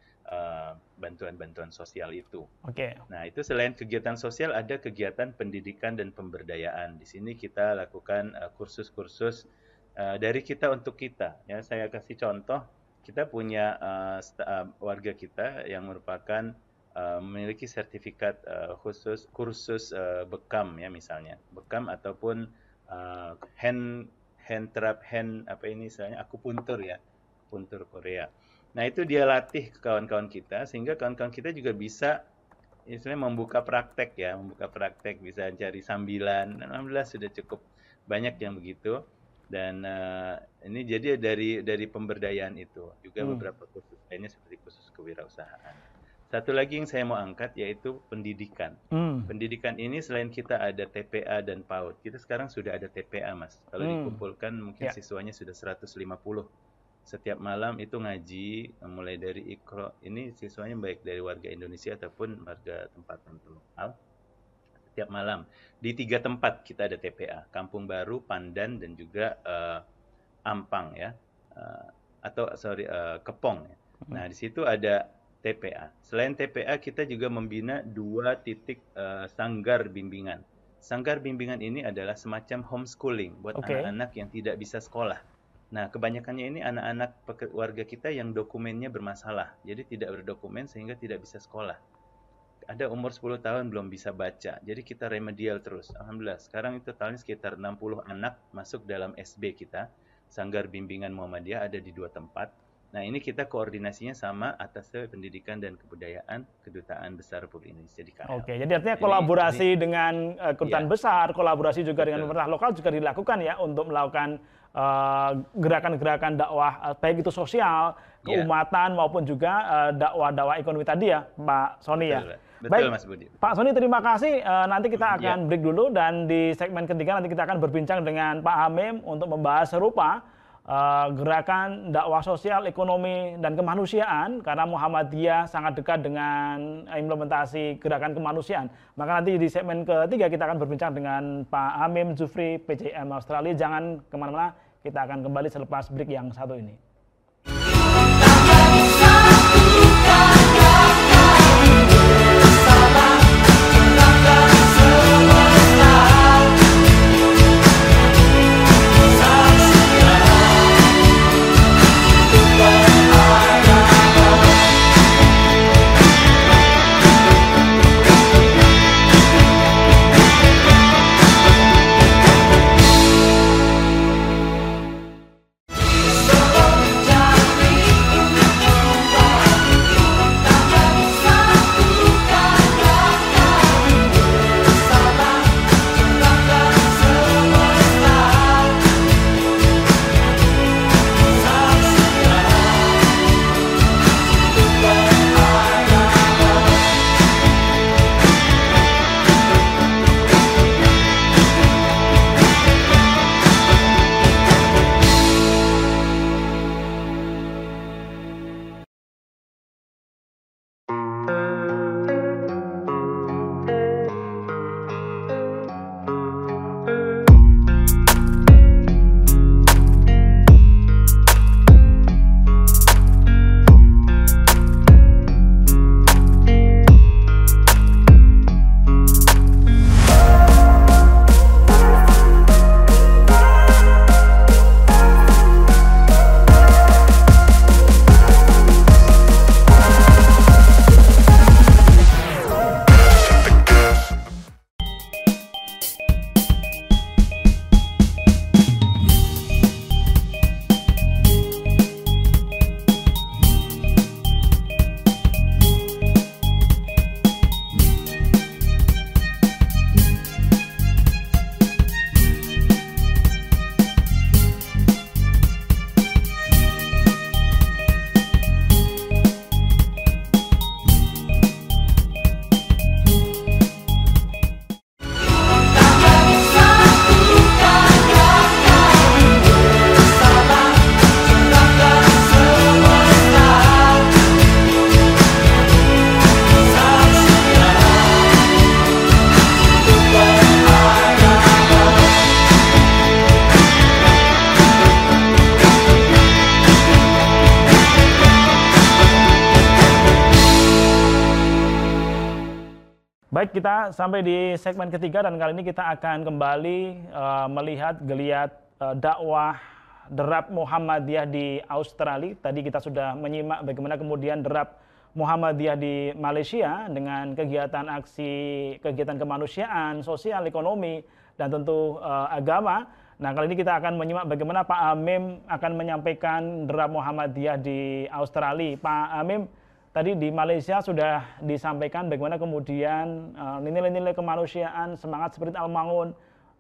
[0.98, 2.50] bantuan-bantuan uh, sosial itu.
[2.66, 2.74] Oke.
[2.74, 2.92] Okay.
[3.14, 6.98] Nah itu selain kegiatan sosial ada kegiatan pendidikan dan pemberdayaan.
[6.98, 11.38] Di sini kita lakukan eh, kursus-kursus uh, uh, dari kita untuk kita.
[11.46, 12.66] Ya saya kasih contoh.
[13.06, 16.58] Kita punya uh, uh, warga kita yang merupakan
[16.98, 22.50] uh, memiliki sertifikat uh, khusus kursus uh, bekam ya misalnya bekam ataupun
[22.90, 24.10] uh, hand
[24.42, 26.98] hand trap hand apa ini istilahnya akupuntur ya
[27.46, 28.26] akupuntur Korea.
[28.76, 32.28] Nah itu dia latih ke kawan-kawan kita sehingga kawan-kawan kita juga bisa
[32.86, 36.60] istilahnya membuka praktek ya, membuka praktek bisa cari sambilan.
[36.60, 37.64] Alhamdulillah sudah cukup
[38.06, 39.02] banyak yang begitu
[39.48, 40.36] dan uh,
[40.66, 43.30] ini jadi dari dari pemberdayaan itu juga hmm.
[43.38, 45.76] beberapa khusus lainnya seperti khusus kewirausahaan.
[46.26, 48.76] Satu lagi yang saya mau angkat yaitu pendidikan.
[48.92, 49.24] Hmm.
[49.24, 53.62] Pendidikan ini selain kita ada TPA dan PAUD, kita sekarang sudah ada TPA mas.
[53.72, 53.94] Kalau hmm.
[54.04, 54.94] dikumpulkan mungkin yeah.
[54.94, 55.86] siswanya sudah 150
[57.06, 62.90] setiap malam itu ngaji mulai dari ikro ini siswanya baik dari warga Indonesia ataupun warga
[62.90, 63.94] tempat lokal
[64.90, 65.46] setiap malam.
[65.78, 69.86] Di tiga tempat kita ada TPA Kampung Baru Pandan dan juga uh,
[70.50, 71.14] Ampang ya.
[71.54, 71.88] Uh,
[72.26, 73.78] atau sorry uh, Kepong ya.
[73.96, 74.12] Hmm.
[74.12, 75.08] nah di situ ada
[75.40, 80.42] TPA selain TPA kita juga membina dua titik uh, sanggar bimbingan.
[80.82, 84.20] Sanggar bimbingan ini adalah semacam homeschooling buat anak-anak okay.
[84.26, 85.35] yang tidak bisa sekolah
[85.74, 89.58] Nah, kebanyakannya ini anak-anak warga kita yang dokumennya bermasalah.
[89.66, 91.78] Jadi tidak berdokumen sehingga tidak bisa sekolah.
[92.66, 94.62] Ada umur 10 tahun belum bisa baca.
[94.62, 95.94] Jadi kita remedial terus.
[95.98, 96.42] Alhamdulillah.
[96.42, 99.90] Sekarang itu totalnya sekitar 60 anak masuk dalam SB kita.
[100.30, 102.50] Sanggar Bimbingan Muhammadiyah ada di dua tempat.
[102.96, 108.32] Nah, ini kita koordinasinya sama atas pendidikan dan kebudayaan Kedutaan Besar Republik Indonesia di KL.
[108.32, 112.16] Oke, jadi artinya kolaborasi ini, dengan uh, kedutaan ya, besar, kolaborasi juga betul.
[112.16, 114.40] dengan pemerintah lokal juga dilakukan ya untuk melakukan
[115.56, 118.44] gerakan-gerakan uh, dakwah uh, baik itu sosial, iya.
[118.44, 118.98] keumatan yeah.
[119.00, 122.36] maupun juga uh, dakwah-dakwah ekonomi tadi ya, Pak Sony ya.
[122.60, 123.26] Betul, baik, Mas Budi.
[123.40, 124.44] Pak Sony terima kasih.
[124.44, 125.18] Uh, nanti kita iya.
[125.20, 125.48] akan yeah.
[125.48, 129.72] break dulu dan di segmen ketiga nanti kita akan berbincang dengan Pak Hamim untuk membahas
[129.72, 130.24] serupa
[130.68, 138.68] uh, gerakan dakwah sosial, ekonomi dan kemanusiaan karena Muhammadiyah sangat dekat dengan implementasi gerakan kemanusiaan.
[138.98, 143.54] Maka nanti di segmen ketiga kita akan berbincang dengan Pak Hamim Zufri PJM Australia.
[143.56, 146.78] Jangan ke mana-mana kita akan kembali selepas break yang satu ini.
[303.66, 308.94] Kita sampai di segmen ketiga dan kali ini kita akan kembali uh, melihat geliat uh,
[308.94, 309.58] dakwah
[310.06, 312.38] derap Muhammadiyah di Australia.
[312.46, 314.78] Tadi kita sudah menyimak bagaimana kemudian derap
[315.18, 318.34] Muhammadiyah di Malaysia dengan kegiatan aksi,
[318.86, 321.02] kegiatan kemanusiaan, sosial, ekonomi,
[321.34, 322.86] dan tentu uh, agama.
[323.18, 328.78] Nah, kali ini kita akan menyimak bagaimana Pak Amim akan menyampaikan derap Muhammadiyah di Australia.
[328.78, 329.50] Pak Amim,
[329.96, 336.12] tadi di Malaysia sudah disampaikan bagaimana kemudian eh, nilai-nilai uh, kemanusiaan, semangat seperti Al-Mangun,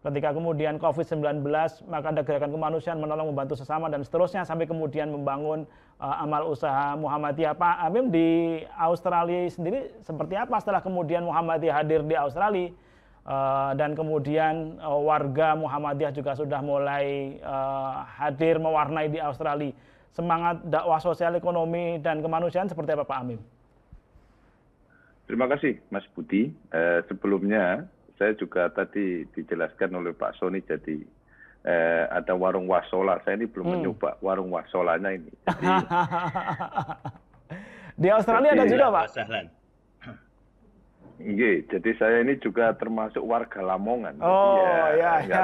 [0.08, 1.44] ketika kemudian COVID-19
[1.92, 5.68] maka ada gerakan kemanusiaan menolong membantu sesama dan seterusnya sampai kemudian membangun
[6.00, 7.60] uh, amal usaha Muhammadiyah.
[7.60, 12.72] Pak Amim di Australia sendiri seperti apa setelah kemudian Muhammadiyah hadir di Australia
[13.28, 19.76] uh, dan kemudian uh, warga Muhammadiyah juga sudah mulai uh, hadir mewarnai di Australia
[20.16, 23.40] semangat dakwah sosial ekonomi dan kemanusiaan seperti apa Pak Amin?
[25.28, 26.56] Terima kasih Mas Budi.
[26.72, 27.84] Eh, sebelumnya
[28.16, 31.04] saya juga tadi dijelaskan oleh Pak Sony jadi
[31.68, 33.20] eh, ada warung wasola.
[33.28, 33.74] Saya ini belum hmm.
[33.84, 35.34] mencoba warung wasolanya ini.
[35.44, 35.68] Jadi,
[38.02, 39.06] Di Australia jadi, ada juga Pak?
[41.16, 44.20] Iya, jadi saya ini juga termasuk warga Lamongan.
[44.20, 45.14] Oh jadi ya.
[45.24, 45.44] ya.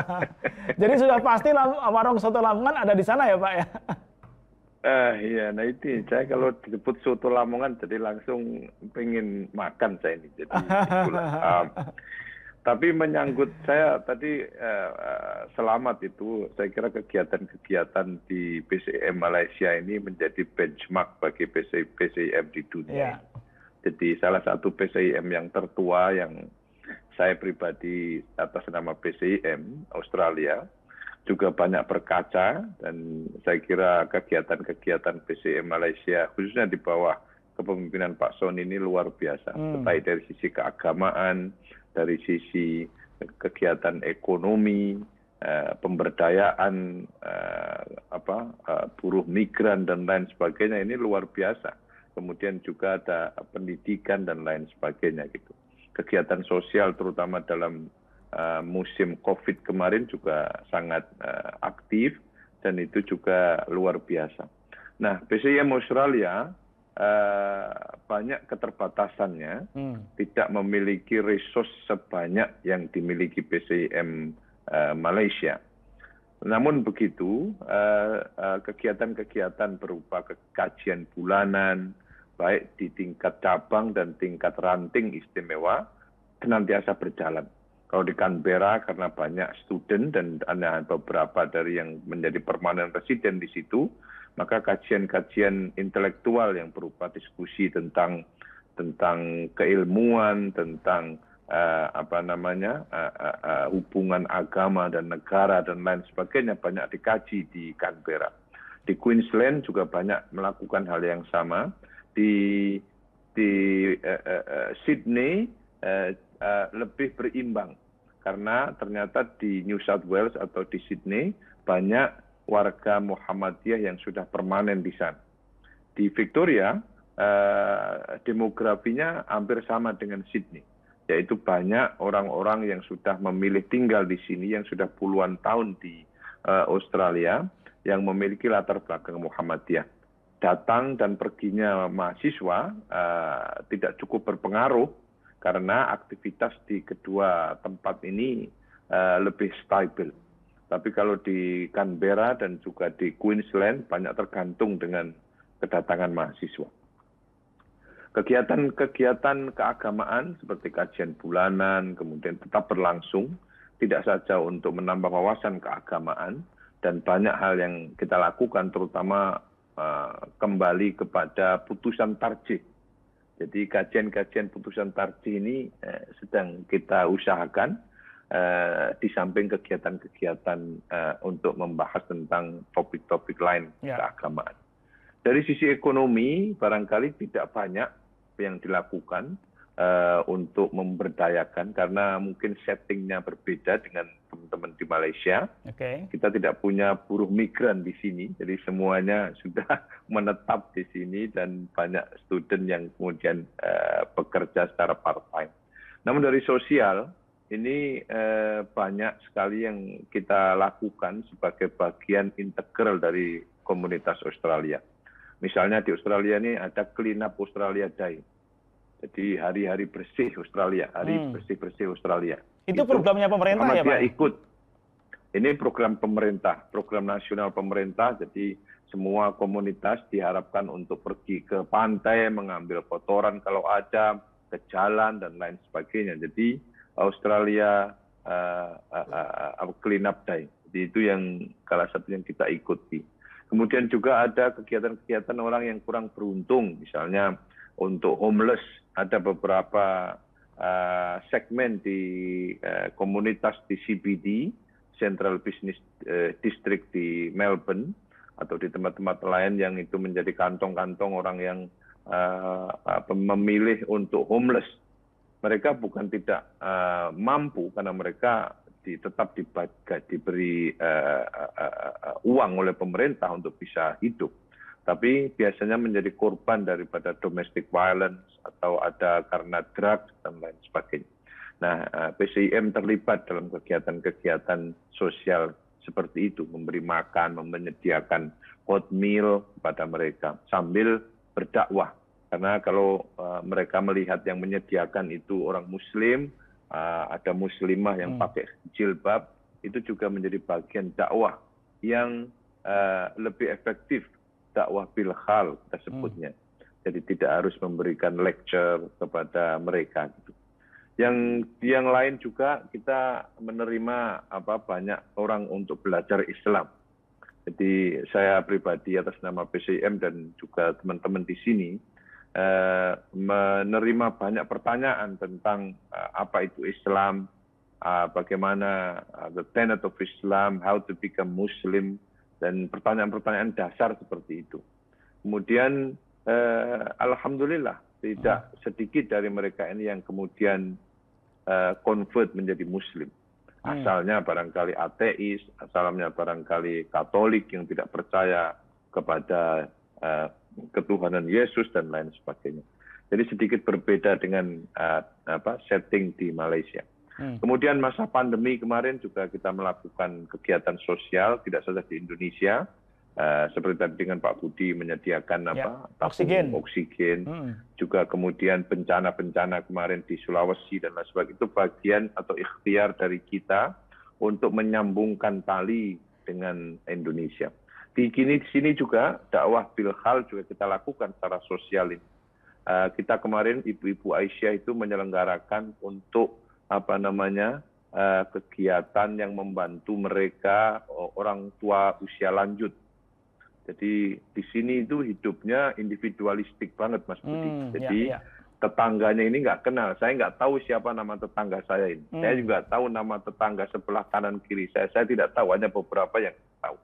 [0.80, 1.52] jadi sudah pasti
[1.92, 3.66] warung soto Lamongan ada di sana ya Pak ya?
[4.86, 10.32] Eh iya, nah itu saya kalau disebut soto Lamongan jadi langsung pengen makan saya ini.
[10.32, 11.66] Jadi um,
[12.66, 20.40] tapi menyangkut saya tadi uh, selamat itu, saya kira kegiatan-kegiatan di PCM Malaysia ini menjadi
[20.56, 23.20] benchmark bagi PCM di dunia.
[23.20, 23.35] Yeah
[23.86, 26.50] jadi salah satu PCIM yang tertua yang
[27.14, 30.66] saya pribadi atas nama PCIM Australia
[31.26, 37.14] juga banyak berkaca dan saya kira kegiatan-kegiatan PCIM Malaysia khususnya di bawah
[37.54, 39.54] kepemimpinan Pak Son ini luar biasa.
[39.54, 39.82] Hmm.
[39.82, 41.50] Baik dari sisi keagamaan,
[41.96, 42.84] dari sisi
[43.40, 45.00] kegiatan ekonomi,
[45.40, 47.82] uh, pemberdayaan uh,
[48.12, 51.85] apa uh, buruh migran dan lain sebagainya ini luar biasa
[52.16, 55.52] kemudian juga ada pendidikan dan lain sebagainya gitu.
[55.92, 57.92] Kegiatan sosial terutama dalam
[58.32, 62.16] uh, musim COVID kemarin juga sangat uh, aktif
[62.64, 64.48] dan itu juga luar biasa.
[64.96, 66.48] Nah, PCM Australia
[66.96, 67.70] uh,
[68.08, 70.16] banyak keterbatasannya, hmm.
[70.16, 74.32] tidak memiliki resource sebanyak yang dimiliki PCM
[74.72, 75.60] uh, Malaysia.
[76.36, 77.56] Namun begitu,
[78.60, 80.20] kegiatan-kegiatan berupa
[80.52, 81.96] kajian bulanan,
[82.36, 85.88] baik di tingkat cabang dan tingkat ranting istimewa
[86.44, 87.48] senantiasa berjalan.
[87.86, 93.46] Kalau di Canberra karena banyak student dan ada beberapa dari yang menjadi permanen residen di
[93.48, 93.86] situ,
[94.36, 98.26] maka kajian-kajian intelektual yang berupa diskusi tentang
[98.76, 101.16] tentang keilmuan, tentang
[101.48, 107.48] uh, apa namanya uh, uh, uh, hubungan agama dan negara dan lain sebagainya banyak dikaji
[107.54, 108.28] di Canberra.
[108.86, 111.72] Di Queensland juga banyak melakukan hal yang sama
[112.16, 112.34] di
[113.36, 113.52] di
[113.92, 115.44] uh, uh, Sydney
[115.84, 116.10] uh,
[116.40, 117.76] uh, lebih berimbang.
[118.24, 121.30] Karena ternyata di New South Wales atau di Sydney
[121.62, 122.10] banyak
[122.50, 125.20] warga Muhammadiyah yang sudah permanen di sana.
[125.94, 126.74] Di Victoria
[128.28, 130.60] demografinya hampir sama dengan Sydney,
[131.08, 136.04] yaitu banyak orang-orang yang sudah memilih tinggal di sini yang sudah puluhan tahun di
[136.44, 137.48] uh, Australia
[137.88, 139.88] yang memiliki latar belakang Muhammadiyah
[140.38, 144.88] datang dan perginya mahasiswa uh, tidak cukup berpengaruh
[145.40, 148.48] karena aktivitas di kedua tempat ini
[148.90, 150.12] uh, lebih stabil.
[150.66, 155.14] Tapi kalau di Canberra dan juga di Queensland banyak tergantung dengan
[155.62, 156.68] kedatangan mahasiswa.
[158.16, 163.36] Kegiatan-kegiatan keagamaan seperti kajian bulanan kemudian tetap berlangsung,
[163.76, 166.42] tidak saja untuk menambah wawasan keagamaan
[166.80, 169.36] dan banyak hal yang kita lakukan terutama
[170.40, 172.64] kembali kepada putusan tarjih.
[173.36, 177.76] Jadi kajian-kajian putusan tarjih ini eh, sedang kita usahakan
[178.32, 184.00] eh, di samping kegiatan-kegiatan eh, untuk membahas tentang topik-topik lain ya.
[184.00, 184.56] keagamaan.
[185.20, 187.88] Dari sisi ekonomi barangkali tidak banyak
[188.40, 189.36] yang dilakukan
[189.76, 195.38] uh, untuk memberdayakan karena mungkin settingnya berbeda dengan teman-teman di Malaysia.
[195.64, 196.08] Okay.
[196.10, 202.04] Kita tidak punya buruh migran di sini, jadi semuanya sudah menetap di sini dan banyak
[202.26, 205.52] student yang kemudian uh, bekerja secara part-time.
[206.04, 207.10] Namun dari sosial,
[207.52, 214.82] ini uh, banyak sekali yang kita lakukan sebagai bagian integral dari komunitas Australia.
[215.36, 218.35] Misalnya di Australia ini ada Clean Up Australia Day
[219.04, 221.36] Jadi hari-hari bersih Australia, hari Hmm.
[221.36, 222.40] bersih-bersih Australia.
[222.64, 222.88] Itu Gitu.
[222.88, 224.10] programnya pemerintah ya, Muhammadiyah Pak?
[224.16, 224.34] ikut.
[225.36, 228.16] Ini program pemerintah, program nasional pemerintah.
[228.16, 228.56] Jadi
[228.88, 234.16] semua komunitas diharapkan untuk pergi ke pantai, mengambil kotoran kalau ada,
[234.48, 236.16] ke jalan dan lain sebagainya.
[236.16, 236.56] Jadi
[236.96, 237.92] Australia
[238.24, 240.48] uh, uh, uh, clean up day.
[240.70, 243.04] Jadi itu yang salah satu yang kita ikuti.
[243.46, 247.38] Kemudian juga ada kegiatan-kegiatan orang yang kurang beruntung, misalnya
[247.78, 248.62] untuk homeless
[248.96, 250.16] ada beberapa
[250.56, 252.00] uh, segmen di
[252.64, 254.48] uh, komunitas di CBD,
[254.96, 255.76] Central Business
[256.08, 257.92] uh, District di Melbourne
[258.36, 261.58] atau di tempat-tempat lain yang itu menjadi kantong-kantong orang yang
[262.08, 262.72] uh,
[263.12, 264.66] memilih untuk homeless.
[265.44, 269.36] Mereka bukan tidak uh, mampu karena mereka di, tetap
[270.06, 274.30] diberi uh, uh, uh, uang oleh pemerintah untuk bisa hidup
[274.86, 281.10] tapi biasanya menjadi korban daripada domestic violence atau ada karena drugs dan lain sebagainya.
[281.58, 288.30] Nah, eh, PCIM terlibat dalam kegiatan-kegiatan sosial seperti itu, memberi makan, menyediakan
[288.66, 290.98] hot meal kepada mereka sambil
[291.34, 291.94] berdakwah.
[292.26, 296.34] Karena kalau uh, mereka melihat yang menyediakan itu orang Muslim,
[296.74, 298.26] uh, ada Muslimah yang Hmm.
[298.26, 299.30] pakai jilbab,
[299.62, 301.38] itu juga menjadi bagian dakwah
[301.86, 302.26] yang
[302.66, 304.02] uh, lebih efektif
[304.56, 306.32] dakwah bilhal kita sebutnya.
[306.88, 310.32] Jadi tidak harus memberikan lecture kepada mereka gitu.
[310.96, 316.72] Yang yang lain juga kita menerima apa banyak orang untuk belajar Islam.
[317.44, 321.70] Jadi saya pribadi atas nama PCM dan juga teman-teman di sini
[322.32, 327.28] eh, menerima banyak pertanyaan tentang eh, apa itu Islam,
[327.82, 329.02] uh, bagaimana
[329.34, 332.00] the tenet of Islam, how to become Muslim,
[332.42, 334.60] dan pertanyaan-pertanyaan dasar seperti itu.
[335.24, 335.96] Kemudian,
[336.28, 340.76] uh, alhamdulillah tidak sedikit dari mereka ini yang kemudian
[341.48, 343.08] uh, convert menjadi Muslim.
[343.64, 343.82] Hmm.
[343.82, 348.54] Asalnya barangkali ateis, asalnya barangkali Katolik yang tidak percaya
[348.92, 349.66] kepada
[350.04, 350.28] uh,
[350.72, 352.62] ketuhanan Yesus dan lain sebagainya.
[353.06, 356.82] Jadi sedikit berbeda dengan uh, apa setting di Malaysia.
[357.16, 357.40] Hmm.
[357.40, 362.68] Kemudian masa pandemi kemarin juga kita melakukan kegiatan sosial tidak saja di Indonesia
[363.16, 366.46] uh, seperti tadi dengan Pak Budi menyediakan Ya, apa tabung oksigen.
[366.52, 367.52] oksigen Hmm.
[367.80, 373.72] juga kemudian bencana-bencana kemarin di Sulawesi dan lain sebagainya itu bagian atau ikhtiar dari kita
[374.20, 375.96] untuk menyambungkan tali
[376.28, 377.48] dengan Indonesia.
[377.96, 382.08] Di kini di sini juga dakwah bilhal juga kita lakukan secara sosial ini.
[382.66, 387.62] Uh, kita kemarin ibu-ibu Aisyah itu menyelenggarakan untuk apa namanya
[387.94, 392.74] uh, kegiatan yang membantu mereka o- orang tua usia lanjut.
[393.66, 397.50] Jadi di sini itu hidupnya individualistik banget Mas Budi.
[397.50, 398.18] Hmm, Jadi ya, ya.
[398.62, 399.90] tetangganya ini nggak kenal.
[399.98, 402.06] Saya nggak tahu siapa nama tetangga saya ini.
[402.14, 402.22] Hmm.
[402.22, 404.86] Saya juga tahu nama tetangga sebelah kanan kiri saya.
[404.94, 406.78] Saya tidak tahu, hanya beberapa yang tahu.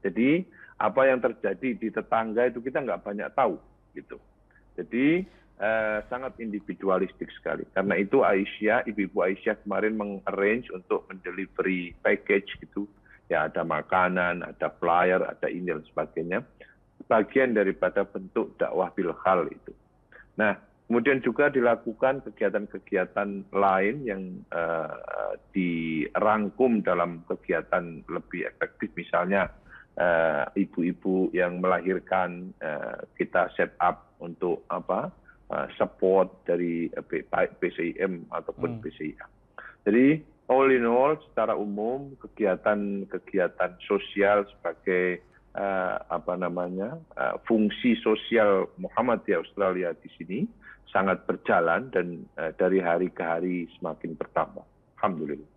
[0.00, 0.48] Jadi
[0.80, 3.60] apa yang terjadi di tetangga itu kita nggak banyak tahu,
[3.92, 4.16] gitu.
[4.72, 5.28] Jadi
[5.62, 7.62] eh, sangat individualistik sekali.
[7.70, 12.90] Karena itu Aisyah, ibu-ibu Aisyah kemarin mengarrange untuk mendelivery package gitu.
[13.30, 16.42] Ya ada makanan, ada flyer, ada ini dan sebagainya.
[17.06, 19.72] Bagian daripada bentuk dakwah bilhal itu.
[20.36, 20.58] Nah,
[20.90, 29.48] kemudian juga dilakukan kegiatan-kegiatan lain yang uh, dirangkum dalam kegiatan lebih efektif, misalnya
[29.96, 35.21] uh, ibu-ibu yang melahirkan uh, kita set up untuk apa uh,
[35.76, 37.04] support dari uh,
[37.60, 38.82] PCIM ataupun Hmm.
[38.82, 39.26] PCIA.
[39.84, 45.20] Jadi all in all, secara umum kegiatan-kegiatan sosial sebagai
[45.58, 50.40] uh, apa namanya uh, fungsi sosial Muhammadiyah Australia di sini
[50.92, 54.64] sangat berjalan dan uh, dari hari ke hari semakin bertambah.
[55.00, 55.52] Alhamdulillah.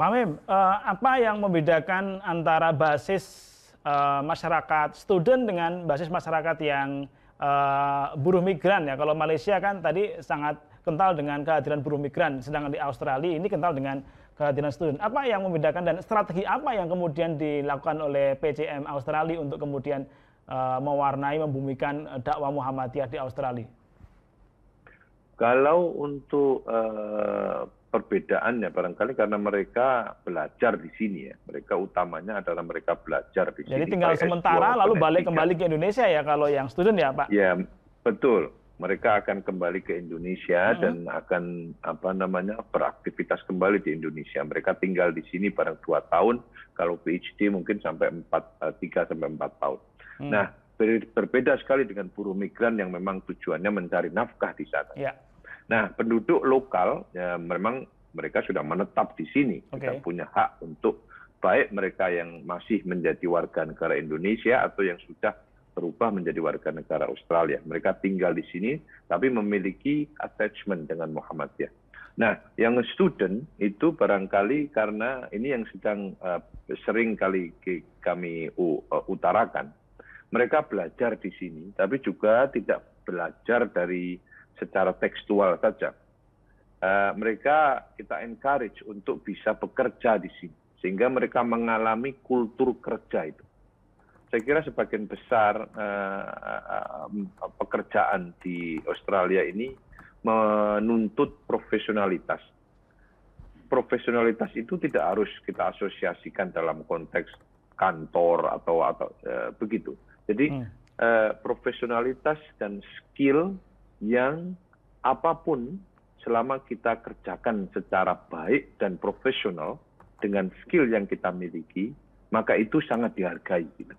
[0.00, 3.52] Pak Mim, eh, apa yang membedakan antara basis
[3.84, 7.04] eh, masyarakat student dengan basis masyarakat yang
[7.40, 8.94] eh, buruh migran ya?
[9.00, 13.72] Kalau Malaysia kan tadi sangat kental dengan kehadiran buruh migran, sedangkan di Australia ini kental
[13.72, 14.04] dengan
[14.40, 14.98] kehadiran student.
[15.04, 20.08] Apa yang membedakan dan strategi apa yang kemudian dilakukan oleh PCM Australia untuk kemudian
[20.48, 23.68] eh, mewarnai, membumikan eh, dakwah Muhammadiyah di Australia?
[25.40, 31.34] Kalau untuk uh, perbedaannya barangkali karena mereka belajar di sini ya.
[31.50, 33.74] Mereka utamanya adalah mereka belajar di sini.
[33.82, 35.28] Jadi tinggal baik S2 sementara lalu balik S3.
[35.34, 37.26] kembali ke Indonesia ya kalau yang student ya Pak?
[37.34, 37.58] Ya,
[38.06, 38.54] betul.
[38.80, 40.80] Mereka akan kembali ke Indonesia Mhm.
[40.80, 41.44] dan akan
[41.84, 44.40] apa namanya beraktivitas kembali di Indonesia.
[44.40, 46.40] Mereka tinggal di sini barang dua tahun.
[46.72, 49.78] Kalau PhD mungkin sampai empat eh, tiga sampai empat tahun.
[50.16, 50.30] Hmm.
[50.32, 50.46] Nah,
[51.12, 54.96] berbeda sekali dengan buruh migran yang memang tujuannya mencari nafkah di sana.
[54.96, 55.12] Ya.
[55.70, 59.62] Nah, penduduk lokal ya memang mereka sudah menetap di sini.
[59.70, 59.86] Okay.
[59.86, 61.06] Kita punya hak untuk
[61.38, 65.32] baik mereka yang masih menjadi warga negara Indonesia atau yang sudah
[65.72, 67.62] berubah menjadi warga negara Australia.
[67.62, 71.70] Mereka tinggal di sini tapi memiliki attachment dengan Muhammadiyah.
[72.18, 76.42] Nah, yang student itu barangkali karena ini yang sedang uh,
[76.84, 77.54] sering kali
[78.02, 79.72] kami uh, utarakan.
[80.30, 84.20] Mereka belajar di sini, tapi juga tidak belajar dari
[84.60, 85.96] secara tekstual saja.
[86.80, 93.44] Uh, mereka kita encourage untuk bisa bekerja di sini, sehingga mereka mengalami kultur kerja itu.
[94.30, 96.24] Saya kira sebagian besar uh,
[97.10, 99.74] uh, pekerjaan di Australia ini
[100.24, 102.40] menuntut profesionalitas.
[103.68, 107.28] Profesionalitas itu tidak harus kita asosiasikan dalam konteks
[107.76, 109.96] kantor atau atau uh, begitu.
[110.28, 110.64] Jadi hmm.
[111.00, 113.56] uh, profesionalitas dan skill
[114.00, 114.56] yang
[115.00, 115.80] apa pun
[116.20, 119.80] selama kita kerjakan secara baik dan profesional
[120.20, 121.96] dengan skill yang kita miliki,
[122.28, 123.64] maka itu sangat dihargai.
[123.80, 123.96] Gitu.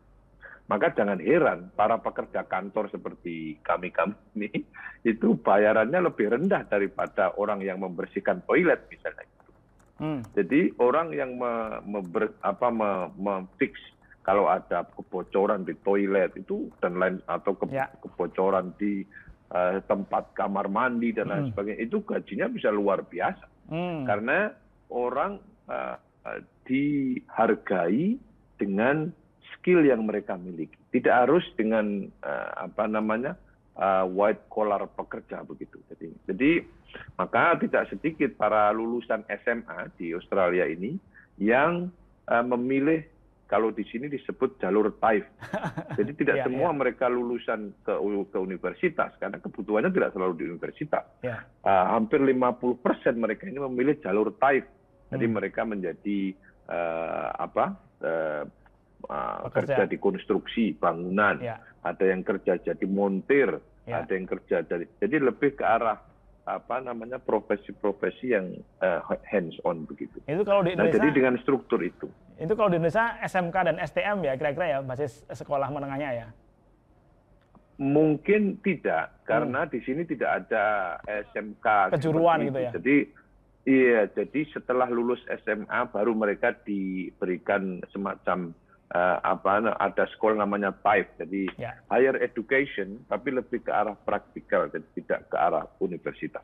[0.70, 4.50] Maka jangan heran para pekerja kantor seperti kami-kami ini
[5.12, 9.26] itu bayarannya lebih rendah daripada orang yang membersihkan toilet misalnya.
[10.02, 10.26] Hmm.
[10.34, 12.02] Jadi orang yang me, me,
[12.42, 12.74] apa,
[14.22, 17.90] kalau ada kebocoran di toilet itu dan lain atau ke, ya.
[18.02, 19.06] kebocoran di
[19.84, 21.52] tempat kamar mandi dan lain hmm.
[21.52, 24.08] sebagainya itu gajinya bisa luar biasa hmm.
[24.08, 24.56] karena
[24.88, 26.00] orang uh,
[26.64, 28.16] dihargai
[28.56, 29.12] dengan
[29.54, 33.36] skill yang mereka miliki tidak harus dengan uh, apa namanya
[33.76, 36.52] uh, white collar pekerja begitu jadi jadi
[37.20, 40.96] maka tidak sedikit para lulusan SMA di Australia ini
[41.40, 41.92] yang
[42.32, 43.04] uh, memilih
[43.52, 45.28] kalau di sini disebut jalur TAIF.
[46.00, 46.80] Jadi tidak yeah, semua yeah.
[46.80, 47.92] mereka lulusan ke,
[48.32, 51.04] ke universitas karena kebutuhannya tidak selalu di universitas.
[51.20, 51.44] Yeah.
[51.68, 52.56] Uh, hampir 50%
[53.20, 54.64] mereka ini memilih jalur TAIF.
[55.12, 55.36] Jadi hmm.
[55.36, 56.32] mereka menjadi
[56.72, 57.66] uh, apa?
[58.00, 58.44] Uh,
[59.12, 61.60] uh, kerja di konstruksi bangunan, yeah.
[61.84, 64.00] ada yang kerja jadi montir, yeah.
[64.00, 66.00] ada yang kerja jadi jadi lebih ke arah
[66.50, 70.18] apa namanya profesi-profesi yang uh, hands on begitu.
[70.26, 70.98] Itu kalau di Indonesia.
[70.98, 72.10] Nah, jadi dengan struktur itu.
[72.42, 76.28] Itu kalau di Indonesia SMK dan STM ya kira-kira ya basis sekolah menengahnya ya.
[77.82, 79.72] Mungkin tidak karena hmm.
[79.74, 80.98] di sini tidak ada
[81.30, 82.72] SMK kejuruan gitu ya.
[82.74, 82.98] Jadi
[83.70, 88.54] iya, jadi setelah lulus SMA baru mereka diberikan semacam
[88.92, 91.72] apa ada sekolah namanya TAIF jadi ya.
[91.88, 96.44] higher education tapi lebih ke arah praktikal dan tidak ke arah universitas.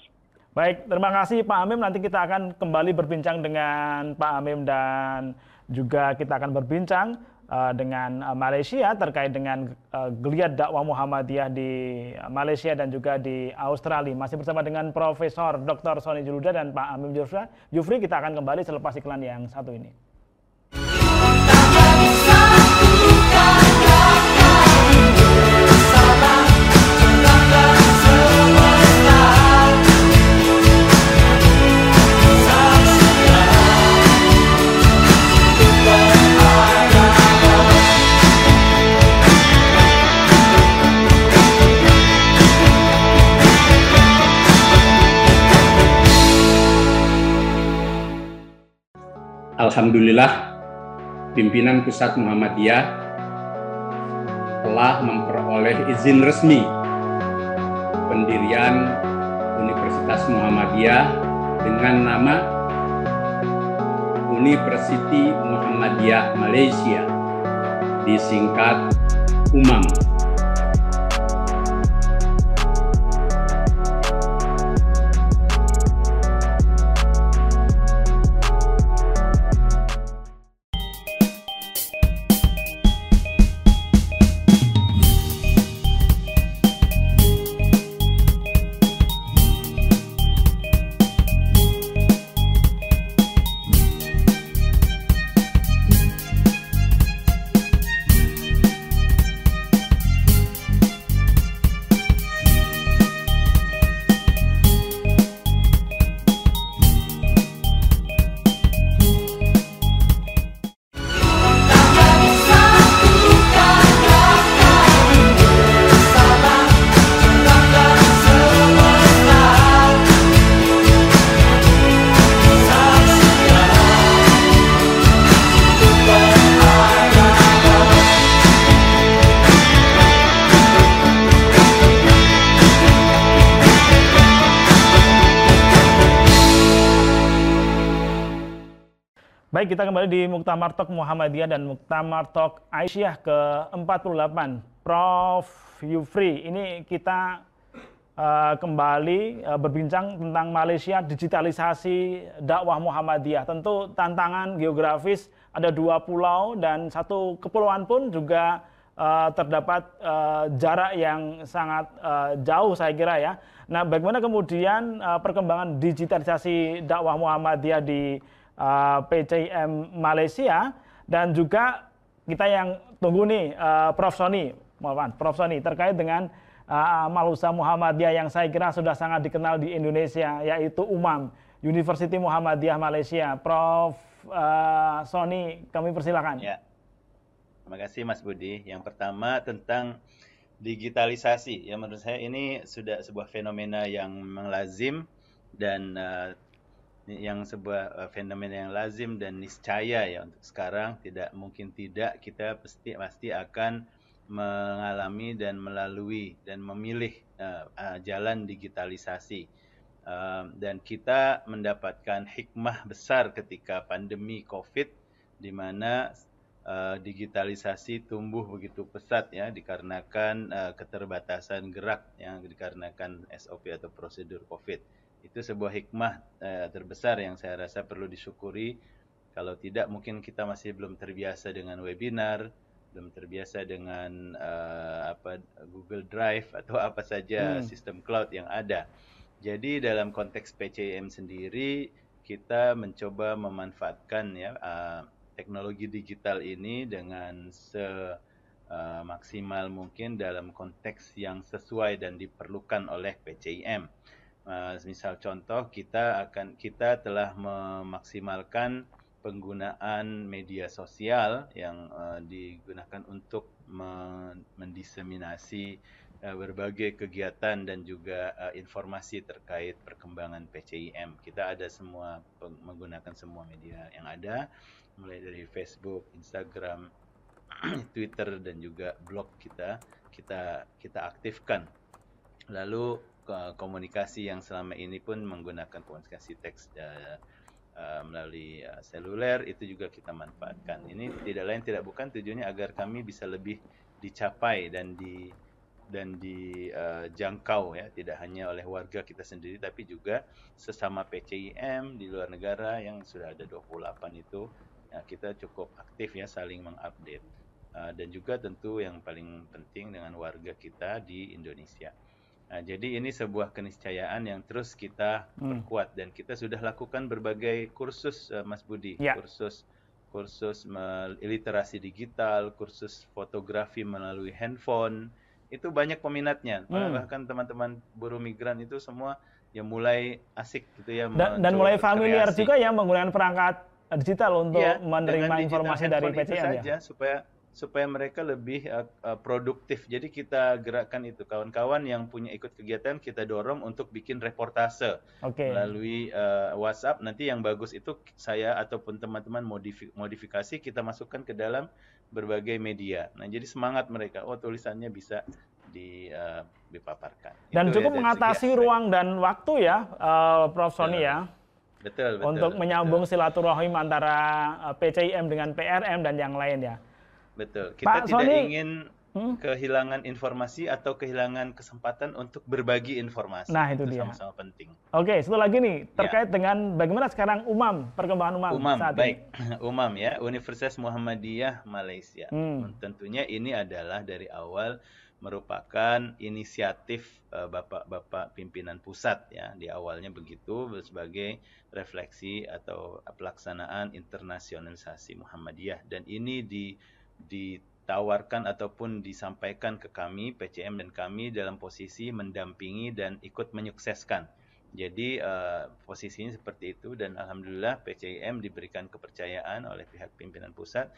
[0.57, 1.77] Baik, terima kasih Pak Amim.
[1.77, 5.37] Nanti kita akan kembali berbincang dengan Pak Amim dan
[5.69, 11.71] juga kita akan berbincang uh, dengan uh, Malaysia terkait dengan uh, geliat dakwah Muhammadiyah di
[12.33, 14.17] Malaysia dan juga di Australia.
[14.17, 16.01] Masih bersama dengan Profesor Dr.
[16.01, 18.01] Sony Juluda dan Pak Amim Jufri.
[18.01, 20.06] Kita akan kembali selepas iklan yang satu ini.
[49.57, 50.53] Alhamdulillah
[51.33, 52.93] pimpinan pusat Muhammadiyah
[54.61, 56.61] telah memperoleh izin resmi
[58.05, 58.85] pendirian
[59.57, 61.09] Universitas Muhammadiyah
[61.65, 62.35] dengan nama
[64.29, 67.01] University Muhammadiyah Malaysia
[68.05, 68.93] disingkat
[69.57, 69.81] UMAM.
[139.77, 144.57] Kita kembali di Muktamar Talk Muhammadiyah dan Muktamar Talk Aisyah ke-48.
[144.81, 145.45] Prof.
[145.85, 147.45] Yufri, ini kita
[148.17, 153.45] uh, kembali uh, berbincang tentang Malaysia digitalisasi dakwah Muhammadiyah.
[153.45, 158.65] Tentu tantangan geografis ada dua pulau dan satu kepulauan pun juga
[158.97, 163.37] uh, terdapat uh, jarak yang sangat uh, jauh saya kira ya.
[163.69, 168.17] Nah, bagaimana kemudian uh, perkembangan digitalisasi dakwah Muhammadiyah di
[168.57, 170.73] uh, PCM Malaysia
[171.07, 171.87] dan juga
[172.27, 174.51] kita yang tunggu nih uh, Prof Sony,
[174.83, 176.27] mohon Prof Sony terkait dengan
[176.67, 181.31] uh, Malusa Muhammadiyah yang saya kira sudah sangat dikenal di Indonesia yaitu UMAM
[181.63, 183.39] University Muhammadiyah Malaysia.
[183.39, 183.95] Prof
[184.27, 186.43] uh, Sony, kami persilakan.
[186.43, 186.59] Ya.
[187.63, 188.63] Terima kasih Mas Budi.
[188.63, 189.99] Yang pertama tentang
[190.57, 191.67] digitalisasi.
[191.67, 195.05] Ya menurut saya ini sudah sebuah fenomena yang memang lazim
[195.53, 196.31] dan uh,
[197.07, 200.99] yang sebuah uh, fenomena yang lazim dan niscaya ya untuk sekarang.
[200.99, 203.87] Tidak mungkin tidak kita pasti pasti akan
[204.27, 209.47] mengalami dan melalui dan memilih uh, uh, jalan digitalisasi.
[210.07, 214.87] Uh, dan kita mendapatkan hikmah besar ketika pandemi Covid
[215.35, 216.15] di mana
[216.63, 224.47] uh, digitalisasi tumbuh begitu pesat ya dikarenakan uh, keterbatasan gerak yang dikarenakan SOP atau prosedur
[224.47, 224.79] Covid
[225.27, 228.79] itu sebuah hikmah uh, terbesar yang saya rasa perlu disyukuri.
[229.35, 232.49] Kalau tidak mungkin kita masih belum terbiasa dengan webinar,
[232.95, 235.37] belum terbiasa dengan uh, apa
[235.69, 237.67] Google Drive atau apa saja hmm.
[237.67, 238.89] sistem cloud yang ada.
[239.37, 241.93] Jadi dalam konteks PCM sendiri
[242.25, 245.05] kita mencoba memanfaatkan ya uh,
[245.37, 247.85] teknologi digital ini dengan se
[248.67, 253.85] uh, maksimal mungkin dalam konteks yang sesuai dan diperlukan oleh PCM.
[254.47, 258.87] Uh, misal contoh kita akan kita telah memaksimalkan
[259.19, 263.51] penggunaan media sosial yang uh, digunakan untuk
[264.55, 265.83] mendiseminasi
[266.23, 271.19] uh, berbagai kegiatan dan juga uh, informasi terkait perkembangan PCIM.
[271.19, 274.47] Kita ada semua menggunakan semua media yang ada
[274.95, 276.87] mulai dari Facebook, Instagram,
[277.93, 279.75] Twitter dan juga blog kita
[280.07, 281.67] kita kita aktifkan.
[282.47, 283.16] Lalu
[283.59, 290.15] komunikasi yang selama ini pun menggunakan komunikasi teks uh, melalui uh, seluler itu juga kita
[290.15, 290.87] manfaatkan.
[290.89, 293.59] Ini tidak lain tidak bukan tujuannya agar kami bisa lebih
[294.01, 295.29] dicapai dan di
[295.87, 300.19] dan dijangkau uh, ya tidak hanya oleh warga kita sendiri tapi juga
[300.59, 304.51] sesama PCIM di luar negara yang sudah ada 28 itu
[304.91, 307.23] ya, kita cukup aktif ya saling mengupdate
[307.71, 311.95] uh, dan juga tentu yang paling penting dengan warga kita di Indonesia.
[312.47, 315.67] Nah, jadi ini sebuah keniscayaan yang terus kita hmm.
[315.67, 319.19] perkuat dan kita sudah lakukan berbagai kursus uh, Mas Budi, ya.
[319.19, 319.67] kursus
[320.07, 320.63] kursus
[321.19, 325.11] literasi digital, kursus fotografi melalui handphone.
[325.51, 326.63] Itu banyak peminatnya.
[326.71, 326.95] Hmm.
[326.95, 329.19] Bahkan teman-teman buruh migran itu semua
[329.55, 333.55] yang mulai asik gitu ya dan, dan mulai familiar juga ya menggunakan perangkat
[334.03, 336.77] digital untuk ya, menerima informasi dari PCM ya.
[336.83, 337.23] supaya
[337.57, 339.89] supaya mereka lebih uh, uh, produktif.
[339.89, 345.49] Jadi kita gerakkan itu kawan-kawan yang punya ikut kegiatan kita dorong untuk bikin reportase okay.
[345.49, 347.01] melalui uh, WhatsApp.
[347.01, 351.65] Nanti yang bagus itu saya ataupun teman-teman modif modifikasi kita masukkan ke dalam
[352.13, 353.09] berbagai media.
[353.17, 354.21] Nah, jadi semangat mereka.
[354.21, 355.25] Oh, tulisannya bisa
[355.73, 357.33] di uh, dipaparkan.
[357.49, 361.25] Dan itu cukup ya, mengatasi ruang dan waktu ya, uh, Prof Sony ya.
[361.81, 362.29] Betul, betul.
[362.37, 363.17] Untuk menyambung betul.
[363.17, 364.15] silaturahim antara
[364.77, 366.77] PCIM dengan PRM dan yang lain ya.
[367.37, 367.77] Betul.
[367.77, 368.69] Kita Pak tidak Sony, ingin
[369.13, 369.33] hmm?
[369.39, 373.53] kehilangan informasi atau kehilangan kesempatan untuk berbagi informasi.
[373.53, 374.01] Nah, itu, itu dia.
[374.03, 374.69] Sama-sama penting.
[374.91, 376.33] Oke, satu lagi nih terkait ya.
[376.33, 379.17] dengan bagaimana sekarang UMAM, perkembangan UMAM, UMAM saat baik.
[379.37, 379.57] ini.
[379.69, 382.27] UMAM ya, Universitas Muhammadiyah Malaysia.
[382.33, 382.73] Hmm.
[382.81, 384.81] Tentunya ini adalah dari awal
[385.17, 391.41] merupakan inisiatif uh, bapak-bapak pimpinan pusat ya di awalnya begitu sebagai
[391.73, 396.77] refleksi atau pelaksanaan internasionalisasi Muhammadiyah dan ini di
[397.25, 404.29] ditawarkan ataupun disampaikan ke kami PCM dan kami dalam posisi mendampingi dan ikut menyukseskan.
[404.77, 410.91] Jadi uh, posisinya seperti itu dan alhamdulillah PCM diberikan kepercayaan oleh pihak pimpinan pusat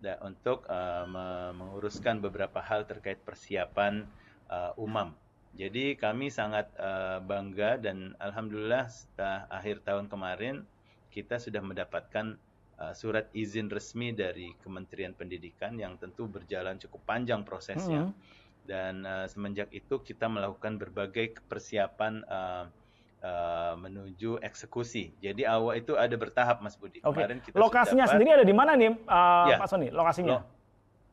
[0.00, 1.04] da, untuk uh,
[1.52, 4.06] menguruskan beberapa hal terkait persiapan
[4.48, 5.12] uh, umam.
[5.56, 10.68] Jadi kami sangat uh, bangga dan alhamdulillah setelah akhir tahun kemarin
[11.08, 12.36] kita sudah mendapatkan
[12.80, 18.08] uh, surat izin resmi dari Kementerian Pendidikan yang tentu berjalan cukup panjang prosesnya.
[18.08, 18.44] Mm -hmm.
[18.66, 22.66] Dan uh, semenjak itu kita melakukan berbagai persiapan uh,
[23.22, 25.14] uh, menuju eksekusi.
[25.22, 26.98] Jadi awal itu ada bertahap, Mas Budi.
[27.06, 27.22] Oke.
[27.54, 29.88] Lokasinya dapat, sendiri ada di mana nih, uh, ya, Pak Sony?
[29.94, 30.42] Lokasinya?
[30.42, 30.56] Lo,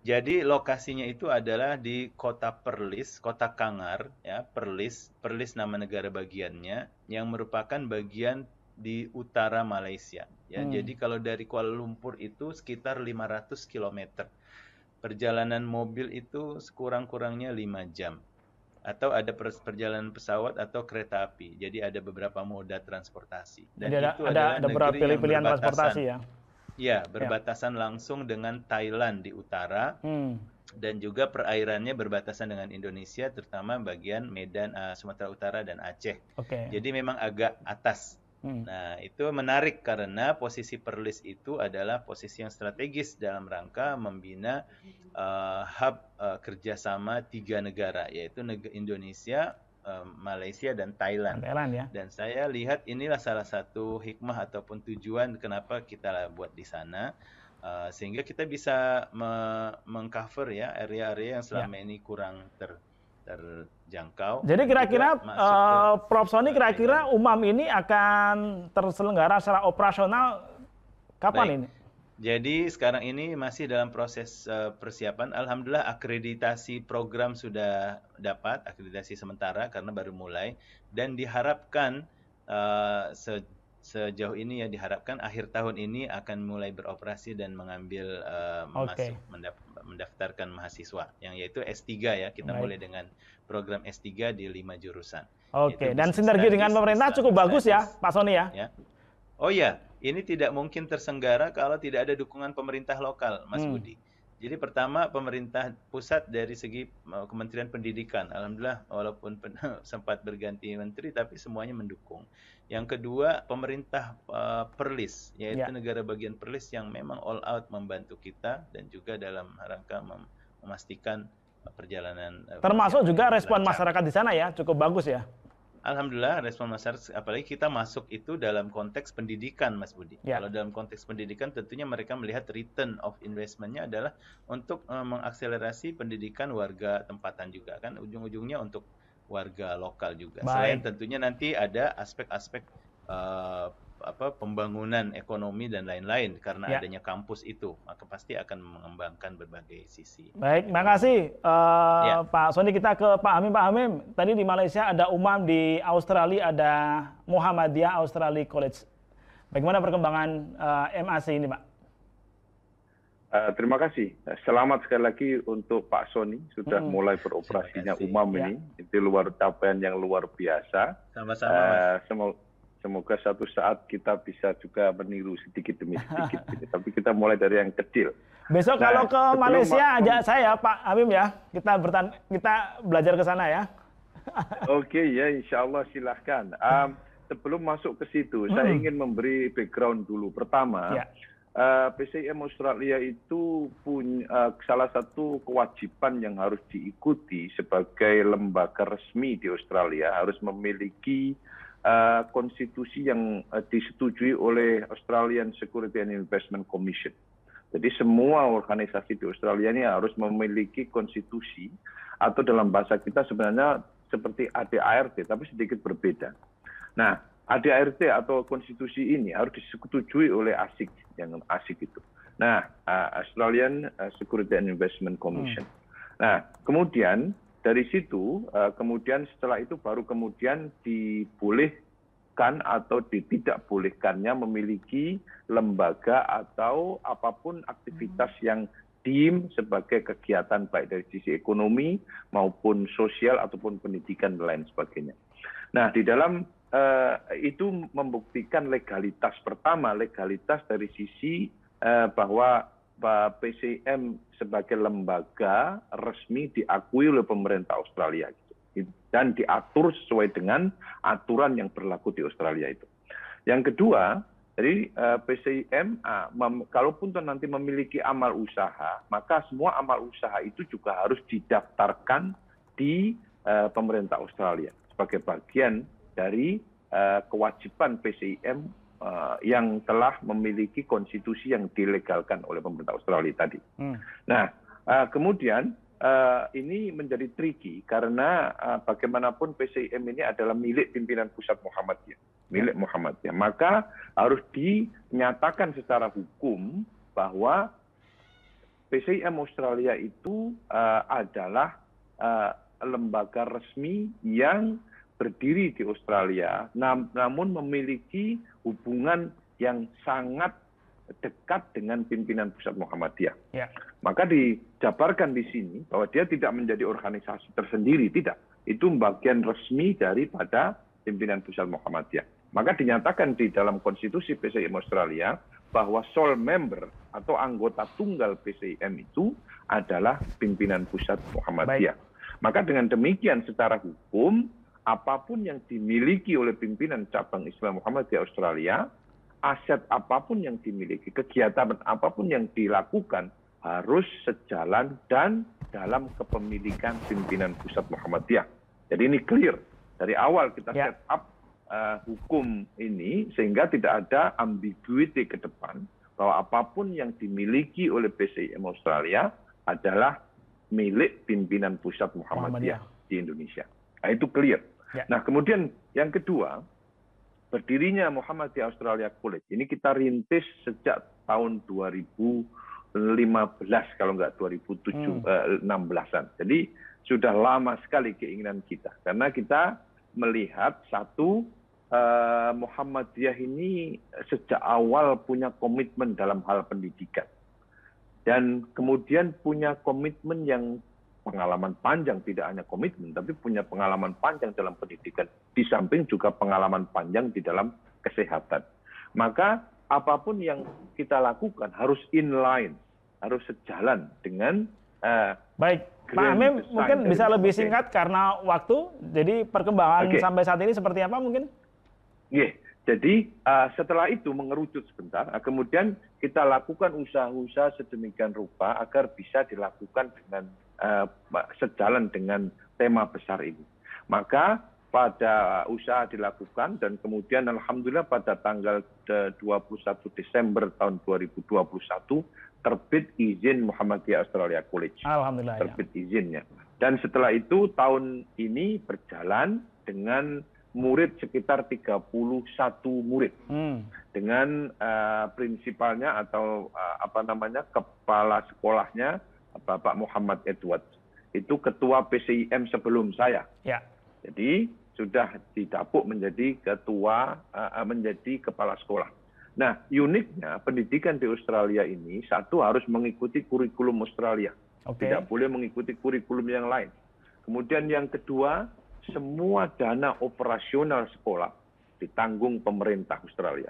[0.04, 6.92] jadi lokasinya itu adalah di Kota Perlis, Kota Kangar, ya Perlis, Perlis nama negara bagiannya,
[7.08, 8.44] yang merupakan bagian
[8.74, 10.26] di utara Malaysia.
[10.50, 10.72] Ya, hmm.
[10.74, 14.30] jadi kalau dari Kuala Lumpur itu sekitar 500 km.
[15.04, 18.22] Perjalanan mobil itu sekurang-kurangnya 5 jam.
[18.84, 21.56] Atau ada perjalanan pesawat atau kereta api.
[21.56, 23.64] Jadi ada beberapa moda transportasi.
[23.80, 26.18] Dan jadi itu ada, ada beberapa pilihan transportasi ya.
[26.76, 27.88] Ya, berbatasan ya.
[27.88, 29.96] langsung dengan Thailand di utara.
[30.02, 30.42] Hmm.
[30.74, 36.18] Dan juga perairannya berbatasan dengan Indonesia, terutama bagian Medan, uh, Sumatera Utara dan Aceh.
[36.40, 36.74] Okay.
[36.74, 38.18] Jadi memang agak atas.
[38.44, 38.68] Hmm.
[38.68, 44.68] Nah, itu menarik karena posisi Perlis itu adalah posisi yang strategis dalam rangka membina
[45.16, 48.44] uh, hub uh, kerjasama tiga negara, yaitu
[48.76, 49.56] Indonesia,
[50.20, 51.40] Malaysia dan Thailand.
[51.40, 51.86] Thailand ya.
[51.92, 57.16] Dan saya lihat inilah salah satu hikmah ataupun tujuan kenapa kita buat di sana.
[57.64, 59.32] Uh, sehingga kita bisa me
[59.88, 61.88] mengcover ya area-area yang selama ya.
[61.88, 62.76] ini kurang ter
[63.24, 64.44] terjangkau.
[64.44, 70.44] Jadi kira-kira uh, Prof Sony kira-kira UMAM ini akan terselenggara secara operasional
[71.20, 71.58] kapan Baik.
[71.58, 71.68] ini?
[72.24, 75.34] Jadi sekarang ini masih dalam proses uh, persiapan.
[75.34, 80.56] Alhamdulillah akreditasi program sudah dapat akreditasi sementara karena baru mulai
[80.94, 82.06] dan diharapkan
[82.46, 83.42] uh, se
[83.84, 89.12] sejauh ini ya diharapkan akhir tahun ini akan mulai beroperasi dan mengambil uh, okay.
[89.12, 91.92] masuk mendaf mendaftarkan mahasiswa yang yaitu S3
[92.24, 92.30] ya.
[92.32, 93.04] Kita mulai dengan
[93.44, 95.28] program S3 di lima jurusan.
[95.54, 95.92] Oke, okay.
[95.92, 98.50] dan sinergi dengan pemerintah cukup bagus ya, Pak Sony ya.
[98.56, 98.68] ya.
[99.38, 103.72] Oh iya, ini tidak mungkin tersenggara kalau tidak ada dukungan pemerintah lokal, Mas hmm.
[103.76, 103.94] Budi.
[104.44, 109.40] Jadi pertama pemerintah pusat dari segi uh, Kementerian Pendidikan, alhamdulillah walaupun
[109.88, 112.28] sempat berganti menteri tapi semuanya mendukung.
[112.68, 115.72] Yang kedua pemerintah uh, Perlis, yaitu ya.
[115.72, 120.28] negara bagian Perlis yang memang all out membantu kita dan juga dalam rangka mem
[120.60, 121.24] memastikan
[121.80, 122.44] perjalanan.
[122.52, 125.24] Uh, Termasuk juga respon masyarakat di sana ya cukup bagus ya.
[125.84, 130.16] Alhamdulillah respon masyarakat, apalagi kita masuk itu dalam konteks pendidikan, Mas Budi.
[130.24, 130.40] Ya.
[130.40, 134.16] Kalau dalam konteks pendidikan, tentunya mereka melihat return of investmentnya adalah
[134.48, 138.88] untuk uh, mengakselerasi pendidikan warga tempatan juga, kan ujung-ujungnya untuk
[139.28, 140.40] warga lokal juga.
[140.40, 140.56] Baik.
[140.56, 142.64] Selain tentunya nanti ada aspek-aspek
[143.12, 146.78] uh, apa pembangunan ekonomi dan lain-lain karena ya.
[146.84, 150.36] adanya kampus itu maka pasti akan mengembangkan berbagai sisi.
[150.36, 152.18] Baik, terima kasih uh, ya.
[152.28, 153.52] Pak Sony kita ke Pak Amim.
[153.56, 156.72] Pak Amim, tadi di Malaysia ada UMAM, di Australia ada
[157.26, 158.84] Muhammadiyah Australia College.
[159.54, 161.62] Bagaimana perkembangan uh, eh, MAC ini, Pak?
[163.34, 164.14] Uh, terima kasih.
[164.46, 166.90] Selamat sekali lagi untuk Pak Sony sudah hmm.
[166.90, 168.42] mulai beroperasinya UMAM ya.
[168.50, 168.54] ini.
[168.78, 170.98] Itu luar capaian yang luar biasa.
[171.14, 171.54] Sama-sama.
[171.54, 172.34] Uh,
[172.84, 176.44] semoga suatu saat kita bisa juga meniru sedikit demi sedikit.
[176.52, 176.68] gitu.
[176.68, 178.12] Tapi kita mulai dari yang kecil.
[178.52, 183.24] Besok nah, kalau ke Malaysia ajak saya Pak Amim ya, kita bertan kita belajar ke
[183.24, 183.64] sana ya.
[184.68, 186.52] Oke okay, ya, insya Allah silahkan.
[186.60, 187.00] Um,
[187.32, 188.52] sebelum masuk ke situ, hmm.
[188.52, 190.32] saya ingin memberi background dulu.
[190.36, 191.08] Pertama, ya.
[191.56, 199.40] uh, PCM Australia itu punya uh, salah satu kewajiban yang harus diikuti sebagai lembaga resmi
[199.40, 201.36] di Australia harus memiliki
[202.32, 207.12] konstitusi yang uh, disetujui oleh Australian Security and Investment Commission.
[207.76, 211.68] Jadi semua organisasi di Australia ini harus memiliki konstitusi
[212.22, 216.32] atau dalam bahasa kita sebenarnya seperti ADART tapi sedikit berbeda.
[216.96, 217.18] Nah,
[217.50, 220.88] ADART atau konstitusi ini harus disetujui oleh ASIC
[221.20, 222.00] yang ASIC itu.
[222.40, 223.90] Nah, uh, Australian
[224.22, 225.66] Security and Investment Commission.
[225.66, 225.82] Hmm.
[226.22, 235.18] Nah, kemudian dari situ eh, kemudian setelah itu baru kemudian dibolehkan atau tidak bolehkannya memiliki
[235.48, 238.46] lembaga atau apa pun aktivitas hmm.
[238.46, 238.60] yang
[239.04, 242.00] dim sebagai kegiatan baik dari sisi ekonomi
[242.32, 245.12] maupun sosial ataupun pendidikan dan lain sebagainya.
[245.76, 251.52] Nah, di dalam uh, itu membuktikan legalitas pertama, legalitas dari sisi
[251.84, 252.64] uh, bahwa
[253.02, 258.32] PCM sebagai lembaga resmi diakui oleh pemerintah Australia
[258.76, 258.90] gitu.
[259.12, 260.72] dan diatur sesuai dengan
[261.04, 262.88] aturan yang berlaku di Australia itu.
[263.44, 264.24] Yang kedua,
[264.56, 266.00] jadi eh, PCM
[266.72, 272.38] kalaupun nanti memiliki amal usaha, maka semua amal usaha itu juga harus didaftarkan
[272.74, 273.14] di
[273.46, 276.58] uh, pemerintah Australia sebagai bagian dari
[276.94, 278.66] uh, kewajiban PCM
[279.44, 283.60] yang telah memiliki konstitusi yang dilegalkan oleh pemerintah Australia tadi.
[283.76, 284.00] Hmm.
[284.32, 284.48] Nah,
[284.88, 288.56] uh, kemudian uh, ini menjadi tricky karena
[288.88, 293.36] bagaimanapun PCIM ini adalah milik pimpinan pusat Muhammadiyah, milik Muhammadiyah.
[293.36, 297.68] Maka harus dinyatakan secara hukum bahwa
[298.88, 300.54] PCIM Australia itu
[301.10, 301.82] adalah
[302.84, 304.78] lembaga resmi yang
[305.24, 308.36] berdiri di Australia, nam namun memiliki
[308.68, 310.52] hubungan yang sangat
[311.24, 313.36] dekat dengan pimpinan pusat Muhammadiyah.
[313.56, 313.72] Ya.
[314.04, 318.36] Maka dijabarkan di sini bahwa dia tidak menjadi organisasi tersendiri, tidak.
[318.68, 320.76] Itu bagian resmi daripada
[321.08, 322.28] pimpinan pusat Muhammadiyah.
[322.52, 325.40] Maka dinyatakan di dalam konstitusi PCIM Australia
[325.72, 329.32] bahwa sole member atau anggota tunggal PCIM itu
[329.72, 331.96] adalah pimpinan pusat Muhammadiyah.
[331.96, 332.12] Baik.
[332.44, 334.52] Maka dengan demikian secara hukum
[334.84, 338.88] apa pun yang dimiliki oleh pimpinan cabang Islam Muhammadiyah Australia
[339.44, 343.28] aset apa pun yang dimiliki, kegiatan apa pun yang dilakukan
[343.60, 348.48] harus sejalan dan dalam kepemilikan pimpinan pusat Muhammadiyah.
[348.88, 349.60] Jadi ini clear
[350.00, 350.92] dari awal kita ya.
[350.92, 351.28] set up
[351.72, 355.84] uh, hukum ini sehingga tidak ada ambiguity ke depan
[356.16, 359.34] bahwa apa pun yang dimiliki oleh PCIM Australia
[359.66, 360.20] adalah
[360.70, 363.10] milik pimpinan pusat Muhammadiyah, Muhammadiyah.
[363.10, 363.66] di Indonesia.
[364.04, 364.60] Nah, itu clear.
[364.94, 365.04] Ya.
[365.10, 366.62] Nah, kemudian yang kedua,
[367.54, 372.50] berdirinya Muhammadiyah Australia College ini kita rintis sejak tahun 2015
[374.02, 376.18] kalau nggak 2016 hmm.
[376.18, 376.60] an Jadi
[377.06, 379.78] sudah lama sekali keinginan kita karena kita
[380.18, 381.46] melihat satu
[381.94, 384.02] uh, Muhammadiyah ini
[384.34, 387.30] sejak awal punya komitmen dalam hal pendidikan
[388.26, 390.80] dan kemudian punya komitmen yang
[391.24, 396.86] pengalaman panjang tidak hanya komitmen tapi punya pengalaman panjang dalam pendidikan di samping juga pengalaman
[396.92, 397.72] panjang di dalam
[398.04, 398.62] kesehatan
[399.16, 400.68] maka apa pun yang
[401.00, 402.76] kita lakukan harus inline
[403.24, 404.68] harus sejalan dengan
[405.00, 410.20] uh, baik Pak Amim mungkin bisa lebih singkat karena waktu jadi perkembangan okay.
[410.20, 411.48] sampai saat ini seperti apa mungkin
[412.30, 412.52] yeah.
[412.84, 419.48] Jadi uh, setelah itu mengerucut sebentar, uh, kemudian kita lakukan usaha-usaha sedemikian rupa agar bisa
[419.48, 420.52] dilakukan dengan
[421.60, 423.62] sejalan dengan tema besar ini.
[424.10, 424.60] Maka
[424.94, 429.42] pada usaha dilakukan dan kemudian alhamdulillah pada tanggal 21
[430.14, 431.50] Desember tahun 2021
[432.62, 435.02] terbit izin Muhammadiyah Australia College.
[435.02, 435.58] Alhamdulillah.
[435.58, 435.62] Ya.
[435.66, 435.98] Terbit ya.
[436.06, 436.42] izinnya.
[436.78, 442.10] Dan setelah itu tahun ini berjalan dengan murid sekitar 31
[443.06, 443.78] murid hmm.
[444.10, 449.22] dengan uh, prinsipalnya atau uh, apa namanya kepala sekolahnya
[449.62, 450.82] Bapak Muhammad Edward
[451.34, 453.46] itu ketua PCIM sebelum saya.
[453.66, 453.82] Ya.
[454.22, 459.10] Jadi sudah didapuk menjadi ketua uh, menjadi kepala sekolah.
[459.54, 464.54] Nah, uniknya pendidikan di Australia ini satu harus mengikuti kurikulum Australia.
[464.86, 465.10] Okay.
[465.10, 466.90] Tidak boleh mengikuti kurikulum yang lain.
[467.46, 468.66] Kemudian yang kedua,
[469.14, 471.52] semua dana operasional sekolah
[472.02, 473.70] ditanggung pemerintah Australia.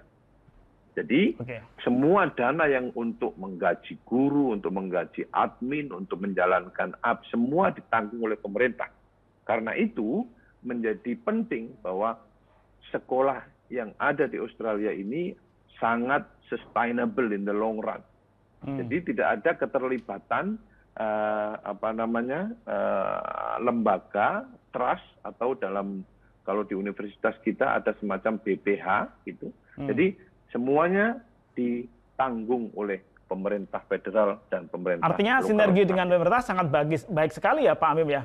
[0.94, 1.60] Jadi okay.
[1.82, 8.38] semua dana yang untuk menggaji guru, untuk menggaji admin, untuk menjalankan app, semua ditanggung oleh
[8.38, 8.94] pemerintah.
[9.44, 10.24] Karena itu
[10.62, 12.16] menjadi penting bahwa
[12.94, 13.42] sekolah
[13.74, 15.34] yang ada di Australia ini
[15.82, 18.00] sangat sustainable in the long run.
[18.64, 18.80] Hmm.
[18.80, 20.62] Jadi tidak ada keterlibatan
[20.96, 26.06] uh, apa namanya uh, lembaga trust atau dalam
[26.44, 28.88] kalau di universitas kita ada semacam BPH
[29.28, 29.52] gitu.
[29.76, 29.88] Hmm.
[29.90, 30.16] Jadi
[30.54, 31.18] semuanya
[31.58, 35.50] ditanggung oleh pemerintah federal dan pemerintah Artinya lokal.
[35.50, 38.24] sinergi dengan pemerintah sangat bagus, baik sekali ya Pak Amim ya?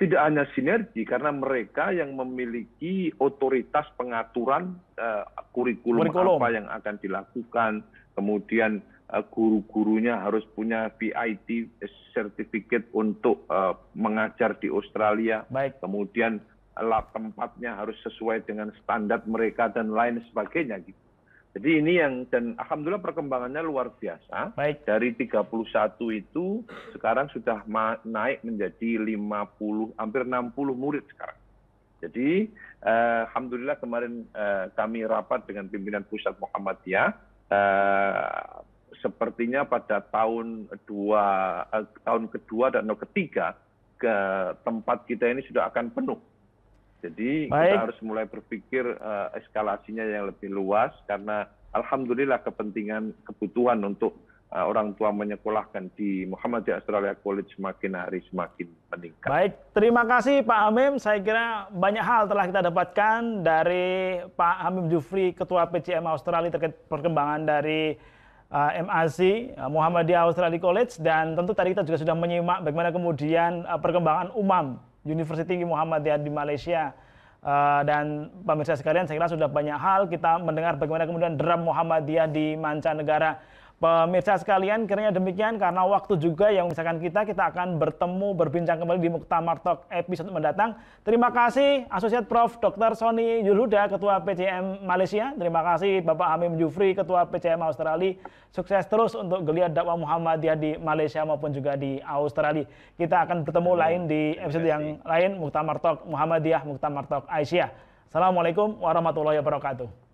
[0.00, 6.94] Tidak hanya sinergi karena mereka yang memiliki otoritas pengaturan uh, kurikulum, kurikulum apa yang akan
[7.04, 7.72] dilakukan,
[8.16, 8.80] kemudian
[9.12, 11.68] uh, guru-gurunya harus punya VIT
[12.16, 15.44] certificate untuk uh, mengajar di Australia.
[15.52, 15.84] Baik.
[15.84, 16.40] Kemudian
[17.12, 20.98] tempatnya harus sesuai dengan standar mereka dan lain sebagainya gitu.
[21.50, 24.54] Jadi ini yang dan alhamdulillah perkembangannya luar biasa.
[24.54, 24.86] Baik.
[24.86, 25.50] Dari 31
[26.14, 26.62] itu
[26.94, 27.66] sekarang sudah
[28.06, 31.38] naik menjadi 50 hampir 60 murid sekarang.
[32.00, 32.48] Jadi
[32.86, 37.08] eh, alhamdulillah kemarin eh, kami rapat dengan pimpinan pusat Muhammadiyah
[37.50, 38.62] eh,
[39.02, 41.24] sepertinya pada tahun dua
[41.66, 43.58] eh, tahun kedua dan ketiga
[44.00, 44.14] ke
[44.64, 46.16] tempat kita ini sudah akan penuh.
[47.00, 47.72] Jadi Baik.
[47.72, 54.20] kita harus mulai berpikir uh, eskalasinya yang lebih luas karena alhamdulillah kepentingan kebutuhan untuk
[54.52, 59.28] uh, orang tua menyekolahkan di Muhammadiyah Australia College semakin hari semakin meningkat.
[59.30, 60.92] Baik, terima kasih Pak Hamim.
[61.00, 66.76] Saya kira banyak hal telah kita dapatkan dari Pak Hamim Jufri, Ketua PCM Australia terkait
[66.90, 67.96] perkembangan dari
[68.50, 69.18] uh, MAC
[69.54, 74.34] uh, Muhammadiyah Australia College dan tentu tadi kita juga sudah menyimak bagaimana kemudian uh, perkembangan
[74.34, 76.92] UMAM University Muhammadiyah di Malaysia.
[77.40, 80.04] Uh, dan pemirsa sekalian saya kira sudah banyak hal.
[80.12, 83.40] Kita mendengar bagaimana kemudian dram Muhammadiyah di mancanegara
[83.80, 89.00] Pemirsa sekalian, kiranya demikian karena waktu juga yang misalkan kita, kita akan bertemu, berbincang kembali
[89.00, 90.76] di Muktamar Talk episode mendatang.
[91.00, 92.60] Terima kasih Asosiat Prof.
[92.60, 92.92] Dr.
[92.92, 95.32] Sony Yulhuda, Ketua PCM Malaysia.
[95.32, 98.20] Terima kasih Bapak Hamim Jufri, Ketua PCM Australia.
[98.52, 102.68] Sukses terus untuk geliat dakwah Muhammadiyah di Malaysia maupun juga di Australia.
[103.00, 107.72] Kita akan bertemu lain di episode yang lain, Muktamar Talk Muhammadiyah, Muktamar Talk Aisyah.
[108.12, 110.09] Assalamualaikum warahmatullahi wabarakatuh.